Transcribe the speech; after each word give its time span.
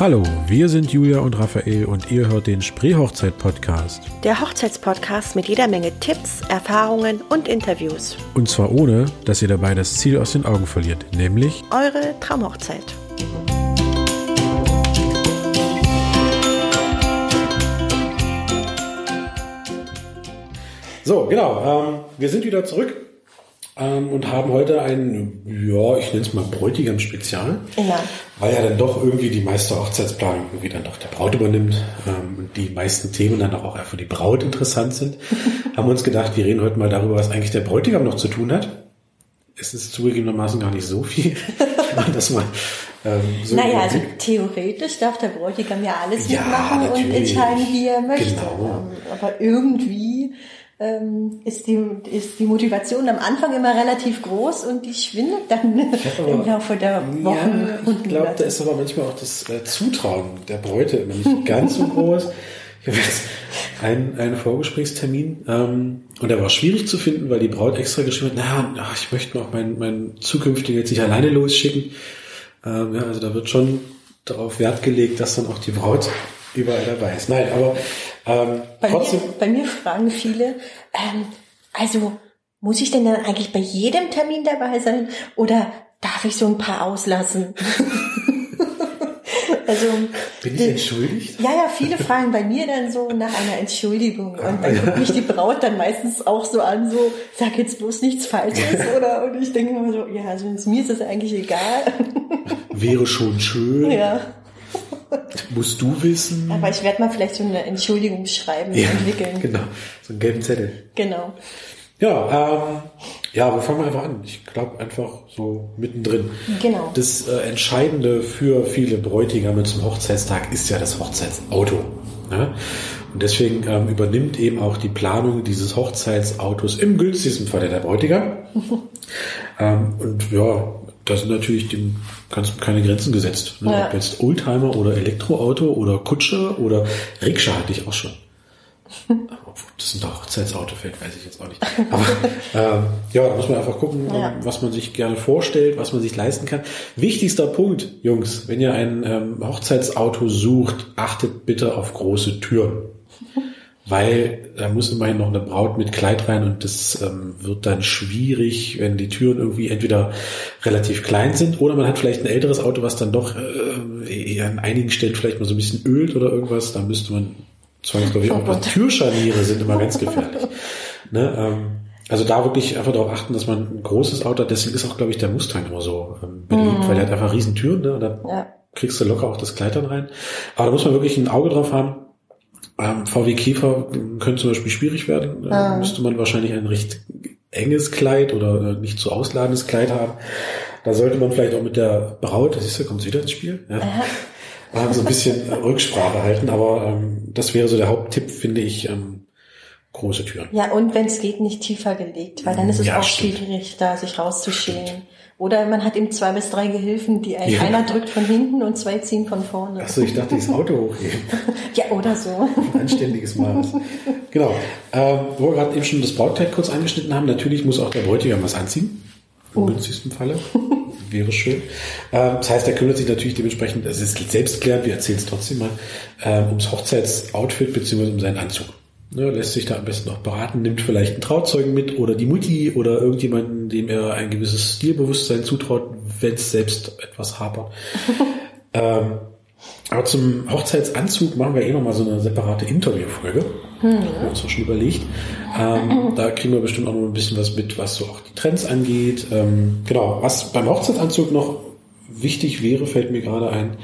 Hallo, 0.00 0.22
wir 0.46 0.68
sind 0.68 0.92
Julia 0.92 1.18
und 1.18 1.36
Raphael 1.36 1.84
und 1.86 2.08
ihr 2.12 2.28
hört 2.28 2.46
den 2.46 2.62
Spreehochzeit-Podcast. 2.62 4.00
Der 4.22 4.40
Hochzeitspodcast 4.40 5.34
mit 5.34 5.48
jeder 5.48 5.66
Menge 5.66 5.90
Tipps, 5.98 6.40
Erfahrungen 6.48 7.20
und 7.30 7.48
Interviews. 7.48 8.16
Und 8.34 8.48
zwar 8.48 8.70
ohne, 8.70 9.06
dass 9.24 9.42
ihr 9.42 9.48
dabei 9.48 9.74
das 9.74 9.94
Ziel 9.94 10.16
aus 10.18 10.34
den 10.34 10.46
Augen 10.46 10.68
verliert, 10.68 11.04
nämlich 11.16 11.64
Eure 11.72 12.14
Traumhochzeit. 12.20 12.84
So, 21.02 21.26
genau. 21.26 21.88
Ähm, 21.88 22.00
wir 22.18 22.28
sind 22.28 22.44
wieder 22.44 22.64
zurück 22.64 23.07
ähm, 23.78 24.08
und 24.08 24.30
haben 24.30 24.52
heute 24.52 24.82
ein, 24.82 25.42
ja, 25.46 25.96
ich 25.96 26.12
nenne 26.12 26.26
es 26.26 26.34
mal 26.34 26.44
Bräutigam-Spezial. 26.44 27.60
Ja. 27.76 28.02
Weil 28.38 28.54
ja 28.54 28.62
dann 28.62 28.78
doch 28.78 29.02
irgendwie 29.02 29.30
die 29.30 29.40
meiste 29.40 29.78
Hochzeitsplanung 29.78 30.46
irgendwie 30.52 30.68
dann 30.68 30.84
doch 30.84 30.96
der 30.96 31.08
Braut 31.08 31.34
übernimmt 31.34 31.74
ähm, 32.06 32.38
und 32.38 32.56
die 32.56 32.70
meisten 32.70 33.12
Themen 33.12 33.38
dann 33.38 33.54
auch 33.54 33.78
für 33.78 33.96
die 33.96 34.04
Braut 34.04 34.42
interessant 34.42 34.94
sind. 34.94 35.18
haben 35.76 35.86
wir 35.86 35.92
uns 35.92 36.04
gedacht, 36.04 36.36
wir 36.36 36.44
reden 36.44 36.60
heute 36.60 36.78
mal 36.78 36.88
darüber, 36.88 37.14
was 37.16 37.30
eigentlich 37.30 37.50
der 37.50 37.60
Bräutigam 37.60 38.04
noch 38.04 38.16
zu 38.16 38.28
tun 38.28 38.52
hat. 38.52 38.68
Es 39.56 39.74
ist 39.74 39.92
zugegebenermaßen 39.92 40.60
gar 40.60 40.70
nicht 40.70 40.86
so 40.86 41.02
viel, 41.02 41.36
dass 42.14 42.30
man 42.30 42.44
ähm, 43.04 43.20
so 43.44 43.56
Naja, 43.56 43.80
also 43.80 44.00
theoretisch 44.18 44.98
darf 44.98 45.18
der 45.18 45.28
Bräutigam 45.28 45.82
ja 45.84 45.96
alles 46.04 46.28
Ja, 46.28 46.40
mitmachen 46.40 46.88
und 46.90 47.14
entscheiden, 47.14 47.66
wie 47.72 47.88
er 47.88 48.00
möchte. 48.00 48.34
Genau. 48.34 48.86
Ähm, 48.90 49.12
Aber 49.12 49.40
irgendwie 49.40 50.07
ähm, 50.80 51.40
ist, 51.44 51.66
die, 51.66 51.78
ist 52.10 52.38
die 52.38 52.44
Motivation 52.44 53.08
am 53.08 53.18
Anfang 53.18 53.54
immer 53.54 53.74
relativ 53.74 54.22
groß 54.22 54.64
und 54.64 54.86
die 54.86 54.94
schwindet 54.94 55.42
dann 55.48 55.92
aber- 56.18 56.28
im 56.28 56.46
Laufe 56.46 56.76
der 56.76 57.02
Wochen. 57.24 57.68
Ja, 57.84 57.92
ich 57.92 58.02
glaube, 58.08 58.34
da 58.38 58.44
ist 58.44 58.60
aber 58.60 58.76
manchmal 58.76 59.06
auch 59.06 59.18
das 59.18 59.48
äh, 59.48 59.64
Zutrauen 59.64 60.30
der 60.46 60.58
Bräute 60.58 60.98
immer 60.98 61.14
nicht 61.14 61.46
ganz 61.46 61.76
so 61.76 61.84
groß. 61.86 62.28
Ich 62.82 62.86
habe 62.88 62.96
jetzt 62.96 63.22
einen, 63.82 64.18
einen 64.18 64.36
Vorgesprächstermin 64.36 65.44
ähm, 65.48 66.02
und 66.20 66.28
der 66.28 66.40
war 66.40 66.48
schwierig 66.48 66.86
zu 66.86 66.96
finden, 66.96 67.28
weil 67.28 67.40
die 67.40 67.48
Braut 67.48 67.76
extra 67.76 68.02
geschrieben 68.02 68.36
hat, 68.42 68.68
na, 68.76 68.82
ach, 68.84 68.96
ich 68.96 69.10
möchte 69.10 69.36
noch 69.36 69.52
meinen 69.52 69.78
mein 69.80 70.12
zukünftigen 70.20 70.78
jetzt 70.80 70.90
nicht 70.90 71.00
alleine 71.02 71.28
losschicken. 71.28 71.90
Ähm, 72.64 72.94
ja, 72.94 73.02
also 73.02 73.18
da 73.20 73.34
wird 73.34 73.48
schon 73.48 73.80
darauf 74.24 74.60
Wert 74.60 74.82
gelegt, 74.84 75.18
dass 75.18 75.34
dann 75.34 75.46
auch 75.48 75.58
die 75.58 75.72
Braut 75.72 76.08
überall 76.58 76.84
dabei 76.84 77.14
ist. 77.14 77.28
Nein, 77.28 77.48
aber 77.52 77.76
ähm, 78.26 78.62
Bei 78.80 78.90
trotzdem, 78.90 79.20
mir, 79.20 79.32
bei 79.38 79.48
mir 79.48 79.64
fragen 79.64 80.10
viele, 80.10 80.56
ähm, 80.92 81.26
also 81.72 82.12
muss 82.60 82.80
ich 82.80 82.90
denn 82.90 83.04
dann 83.04 83.24
eigentlich 83.24 83.52
bei 83.52 83.60
jedem 83.60 84.10
Termin 84.10 84.44
dabei 84.44 84.78
sein 84.80 85.08
oder 85.36 85.72
darf 86.00 86.24
ich 86.24 86.36
so 86.36 86.46
ein 86.46 86.58
paar 86.58 86.82
auslassen? 86.82 87.54
also 89.66 89.86
bin 90.42 90.54
ich 90.54 90.60
entschuldigt? 90.60 91.40
ja, 91.40 91.50
ja, 91.50 91.68
viele 91.68 91.98
fragen 91.98 92.32
bei 92.32 92.42
mir 92.42 92.66
dann 92.66 92.90
so 92.90 93.08
nach 93.08 93.32
einer 93.40 93.58
Entschuldigung 93.60 94.32
und 94.32 94.62
dann 94.62 94.84
guckt 94.84 94.98
mich 94.98 95.12
die 95.12 95.20
Braut 95.20 95.62
dann 95.62 95.76
meistens 95.76 96.26
auch 96.26 96.44
so 96.44 96.60
an, 96.60 96.90
so 96.90 97.12
sag 97.36 97.56
jetzt 97.58 97.78
bloß 97.78 98.02
nichts 98.02 98.26
Falsches 98.26 98.80
oder 98.96 99.24
und 99.24 99.40
ich 99.40 99.52
denke 99.52 99.76
immer 99.76 99.92
so, 99.92 100.06
ja, 100.08 100.24
also 100.24 100.46
mir 100.46 100.80
ist 100.80 100.90
das 100.90 101.00
eigentlich 101.00 101.34
egal. 101.34 101.92
Wäre 102.70 103.06
schon 103.06 103.38
schön, 103.40 103.90
ja, 103.90 104.20
musst 105.50 105.80
du 105.80 106.02
wissen. 106.02 106.50
aber 106.50 106.70
ich 106.70 106.82
werde 106.82 107.02
mal 107.02 107.10
vielleicht 107.10 107.36
so 107.36 107.44
eine 107.44 107.64
Entschuldigungsschreiben 107.64 108.74
Ja, 108.74 108.90
entwickeln. 108.90 109.38
genau, 109.42 109.60
so 110.02 110.12
einen 110.12 110.20
gelben 110.20 110.42
Zettel. 110.42 110.84
Genau. 110.94 111.32
Ja, 112.00 112.52
ähm, 112.52 112.82
ja, 113.32 113.52
wo 113.52 113.60
fangen 113.60 113.80
wir 113.80 113.86
einfach 113.86 114.04
an? 114.04 114.20
Ich 114.24 114.44
glaube 114.46 114.78
einfach 114.78 115.10
so 115.34 115.70
mittendrin. 115.76 116.30
Genau. 116.62 116.92
Das 116.94 117.26
äh, 117.26 117.40
Entscheidende 117.48 118.22
für 118.22 118.64
viele 118.64 118.98
Bräutigame 118.98 119.64
zum 119.64 119.82
Hochzeitstag 119.84 120.52
ist 120.52 120.70
ja 120.70 120.78
das 120.78 121.00
Hochzeitsauto. 121.00 121.84
Ne? 122.30 122.54
Und 123.12 123.22
deswegen 123.22 123.66
ähm, 123.66 123.88
übernimmt 123.88 124.38
eben 124.38 124.60
auch 124.60 124.76
die 124.76 124.88
Planung 124.88 125.42
dieses 125.42 125.74
Hochzeitsautos 125.74 126.78
im 126.78 126.98
günstigsten 126.98 127.48
Falle 127.48 127.68
der 127.68 127.80
Bräutigam. 127.80 128.36
ähm, 129.58 129.94
und 129.98 130.30
ja, 130.30 130.77
da 131.08 131.16
sind 131.16 131.30
natürlich 131.30 131.68
dem 131.68 131.96
Ganzen 132.30 132.60
keine 132.60 132.82
Grenzen 132.82 133.12
gesetzt. 133.12 133.60
Ne? 133.60 133.72
Ja. 133.72 133.86
Ob 133.86 133.94
jetzt 133.94 134.20
Oldtimer 134.20 134.76
oder 134.76 134.96
Elektroauto 134.96 135.66
oder 135.72 135.98
Kutsche 135.98 136.58
oder 136.58 136.84
Rikscha 137.22 137.52
hatte 137.52 137.72
ich 137.72 137.86
auch 137.86 137.92
schon. 137.92 138.12
Obwohl 139.08 139.70
das 139.76 139.94
ein 139.94 140.02
Hochzeitsauto 140.08 140.74
fällt, 140.74 141.00
weiß 141.00 141.14
ich 141.16 141.24
jetzt 141.24 141.40
auch 141.40 141.48
nicht. 141.48 141.60
Aber 141.90 142.06
ähm, 142.54 142.84
ja, 143.12 143.28
da 143.28 143.36
muss 143.36 143.48
man 143.48 143.58
einfach 143.58 143.78
gucken, 143.78 144.06
Ja. 144.12 144.34
was 144.42 144.62
man 144.62 144.72
sich 144.72 144.94
gerne 144.94 145.16
vorstellt, 145.16 145.76
was 145.76 145.92
man 145.92 146.00
sich 146.00 146.16
leisten 146.16 146.46
kann. 146.46 146.60
Wichtigster 146.96 147.46
Punkt, 147.48 147.88
Jungs, 148.02 148.48
wenn 148.48 148.60
ihr 148.60 148.72
ein 148.72 149.04
ähm, 149.04 149.46
Hochzeitsauto 149.46 150.28
sucht, 150.28 150.86
achtet 150.96 151.44
bitte 151.44 151.74
auf 151.76 151.92
große 151.94 152.40
Türen. 152.40 152.82
Weil 153.88 154.50
da 154.56 154.68
muss 154.68 154.90
immerhin 154.92 155.18
noch 155.18 155.28
eine 155.28 155.40
Braut 155.40 155.78
mit 155.78 155.92
Kleid 155.92 156.28
rein 156.28 156.42
und 156.44 156.64
das 156.64 157.00
ähm, 157.00 157.34
wird 157.40 157.64
dann 157.64 157.82
schwierig, 157.82 158.78
wenn 158.80 158.96
die 158.96 159.08
Türen 159.08 159.38
irgendwie 159.38 159.68
entweder 159.68 160.12
relativ 160.62 161.02
klein 161.02 161.34
sind 161.34 161.60
oder 161.60 161.74
man 161.74 161.86
hat 161.86 161.98
vielleicht 161.98 162.20
ein 162.20 162.26
älteres 162.26 162.60
Auto, 162.60 162.82
was 162.82 162.96
dann 162.96 163.12
doch 163.12 163.34
äh, 163.36 164.34
eher 164.34 164.46
an 164.46 164.58
einigen 164.58 164.90
Stellen 164.90 165.14
vielleicht 165.14 165.38
mal 165.38 165.46
so 165.46 165.54
ein 165.54 165.58
bisschen 165.58 165.86
ölt 165.86 166.14
oder 166.16 166.30
irgendwas. 166.30 166.72
Da 166.72 166.80
müsste 166.80 167.12
man 167.12 167.34
zwangsläufig 167.82 168.30
auch 168.32 168.46
was. 168.46 168.60
Türscharniere 168.72 169.42
sind 169.44 169.62
immer 169.62 169.78
ganz 169.78 169.98
gefährlich. 169.98 170.42
ne, 171.10 171.34
ähm, 171.36 171.66
also 172.08 172.24
da 172.24 172.44
wirklich 172.44 172.76
einfach 172.78 172.92
darauf 172.92 173.10
achten, 173.12 173.32
dass 173.34 173.46
man 173.46 173.58
ein 173.78 173.82
großes 173.82 174.24
Auto 174.24 174.42
hat. 174.42 174.50
Deswegen 174.50 174.74
ist 174.74 174.86
auch, 174.90 174.96
glaube 174.96 175.12
ich, 175.12 175.18
der 175.18 175.28
Mustang 175.28 175.66
immer 175.66 175.80
so 175.80 176.16
ähm, 176.22 176.46
beliebt, 176.48 176.88
weil 176.88 176.94
der 176.94 177.04
hat 177.06 177.12
einfach 177.12 177.32
riesen 177.34 177.54
Türen. 177.54 177.82
Ne? 177.82 177.94
Und 177.94 178.00
da 178.00 178.20
Ja. 178.26 178.46
kriegst 178.74 179.00
du 179.00 179.04
locker 179.04 179.26
auch 179.28 179.36
das 179.36 179.54
Kleid 179.54 179.76
dann 179.76 179.84
rein. 179.84 180.08
Aber 180.56 180.66
da 180.66 180.72
muss 180.72 180.84
man 180.84 180.94
wirklich 180.94 181.16
ein 181.18 181.28
Auge 181.28 181.50
drauf 181.50 181.72
haben. 181.72 182.06
Ähm, 182.80 183.06
VW 183.06 183.34
Käfer 183.34 183.86
könnte 184.20 184.42
zum 184.42 184.50
Beispiel 184.50 184.70
schwierig 184.70 185.08
werden. 185.08 185.42
Da 185.42 185.76
müsste 185.76 186.00
man 186.02 186.16
wahrscheinlich 186.18 186.52
ein 186.52 186.66
recht 186.66 187.00
enges 187.50 187.90
Kleid 187.90 188.32
oder 188.34 188.60
äh, 188.76 188.80
nicht 188.80 188.98
so 188.98 189.10
ausladendes 189.10 189.66
Kleid 189.66 189.90
haben. 189.90 190.12
Da 190.84 190.94
sollte 190.94 191.16
man 191.16 191.32
vielleicht 191.32 191.54
auch 191.54 191.62
mit 191.62 191.76
der 191.76 192.18
Braut, 192.20 192.56
das 192.56 192.64
ist 192.64 192.78
ja, 192.78 192.84
kommt 192.84 193.00
sie 193.02 193.08
wieder 193.08 193.20
ins 193.20 193.32
Spiel, 193.32 193.64
ja, 193.68 193.80
ähm, 194.74 194.92
so 194.92 195.00
ein 195.00 195.06
bisschen 195.06 195.52
Rücksprache 195.62 196.22
halten. 196.22 196.48
Aber 196.50 196.84
ähm, 196.86 197.22
das 197.34 197.54
wäre 197.54 197.68
so 197.68 197.76
der 197.76 197.88
Haupttipp, 197.88 198.30
finde 198.30 198.60
ich, 198.60 198.88
ähm, 198.88 199.26
große 199.92 200.24
Türen. 200.24 200.48
Ja, 200.52 200.70
und 200.72 200.94
wenn 200.94 201.06
es 201.06 201.20
geht, 201.20 201.40
nicht 201.40 201.62
tiefer 201.62 201.94
gelegt, 201.96 202.46
weil 202.46 202.54
dann 202.54 202.68
ist 202.68 202.78
es 202.78 202.86
Ja, 202.86 202.98
auch 203.00 203.02
stimmt. 203.02 203.38
schwierig, 203.38 203.76
da 203.78 203.96
sich 203.96 204.18
rauszuschälen. 204.18 205.02
Oder 205.38 205.66
man 205.66 205.84
hat 205.84 205.94
eben 205.96 206.10
zwei 206.10 206.32
bis 206.32 206.50
drei 206.50 206.66
Gehilfen, 206.66 207.22
die 207.22 207.36
ein, 207.36 207.48
Ja. 207.48 207.60
einer 207.60 207.84
drückt 207.84 208.08
von 208.10 208.24
hinten 208.24 208.60
und 208.60 208.76
zwei 208.76 208.98
ziehen 208.98 209.26
von 209.28 209.44
vorne. 209.44 209.82
Achso, 209.82 210.00
ich 210.00 210.12
dachte, 210.12 210.34
das 210.34 210.48
Auto 210.48 210.74
hochheben. 210.74 211.20
Ja, 211.74 211.84
oder 211.92 212.16
so. 212.16 212.48
anständiges 212.76 213.36
Maß. 213.36 213.68
Genau. 214.32 214.52
Ähm, 214.92 215.18
wo 215.38 215.50
wir 215.50 215.54
gerade 215.58 215.76
eben 215.76 215.84
schon 215.84 216.00
das 216.00 216.12
Brautkleid 216.12 216.50
kurz 216.52 216.70
angeschnitten 216.70 217.14
haben, 217.14 217.26
natürlich 217.26 217.64
muss 217.64 217.78
auch 217.78 217.90
der 217.90 218.00
Bräutigam 218.00 218.42
was 218.42 218.54
anziehen. 218.56 219.00
Im 219.54 219.66
günstigsten 219.66 220.10
Falle. 220.10 220.34
Wäre 221.10 221.30
schön. 221.30 221.62
Ähm, 222.12 222.32
das 222.38 222.50
heißt, 222.50 222.66
er 222.66 222.74
kümmert 222.74 222.96
sich 222.96 223.08
natürlich 223.08 223.34
dementsprechend, 223.34 223.86
es 223.86 224.00
ist 224.00 224.18
selbstklärend, 224.30 224.86
wir 224.86 224.94
erzählen 224.94 225.18
es 225.18 225.26
trotzdem 225.26 225.58
mal, 225.58 225.70
ähm, 226.24 226.48
ums 226.48 226.72
Hochzeitsoutfit 226.72 227.72
bzw. 227.72 228.10
um 228.10 228.18
seinen 228.20 228.38
Anzug. 228.38 228.66
Ne, 229.10 229.30
lässt 229.30 229.54
sich 229.54 229.64
da 229.64 229.76
am 229.76 229.86
besten 229.86 230.10
auch 230.10 230.18
beraten, 230.18 230.60
nimmt 230.60 230.82
vielleicht 230.82 231.12
einen 231.12 231.20
Trauzeugen 231.22 231.72
mit 231.72 231.98
oder 231.98 232.14
die 232.14 232.26
Mutti 232.26 232.72
oder 232.72 233.00
irgendjemanden, 233.00 233.70
dem 233.70 233.88
er 233.88 234.12
ein 234.12 234.28
gewisses 234.28 234.74
Stilbewusstsein 234.76 235.44
zutraut, 235.44 235.94
wenn 236.20 236.34
es 236.34 236.50
selbst 236.50 236.98
etwas 237.02 237.40
hapert. 237.40 237.72
ähm, 238.74 239.12
aber 239.90 240.04
zum 240.04 240.50
Hochzeitsanzug 240.50 241.36
machen 241.36 241.54
wir 241.54 241.62
eh 241.62 241.72
nochmal 241.72 241.94
so 241.94 242.04
eine 242.04 242.20
separate 242.20 242.66
Interviewfolge. 242.66 243.44
Haben 243.80 244.02
wir 244.20 244.28
uns 244.28 244.44
auch 244.44 244.50
schon 244.50 244.64
überlegt. 244.64 245.00
Ähm, 245.58 246.12
da 246.16 246.30
kriegen 246.30 246.52
wir 246.52 246.60
bestimmt 246.60 246.88
auch 246.88 246.92
noch 246.92 247.06
ein 247.06 247.14
bisschen 247.14 247.38
was 247.38 247.56
mit, 247.56 247.78
was 247.78 247.96
so 247.96 248.04
auch 248.04 248.20
die 248.20 248.34
Trends 248.34 248.66
angeht. 248.66 249.26
Ähm, 249.32 249.78
genau, 249.86 250.18
was 250.20 250.52
beim 250.52 250.68
Hochzeitsanzug 250.68 251.32
noch 251.32 251.60
wichtig 252.08 252.62
wäre, 252.62 252.86
fällt 252.86 253.10
mir 253.10 253.22
gerade 253.22 253.48
ein, 253.48 253.78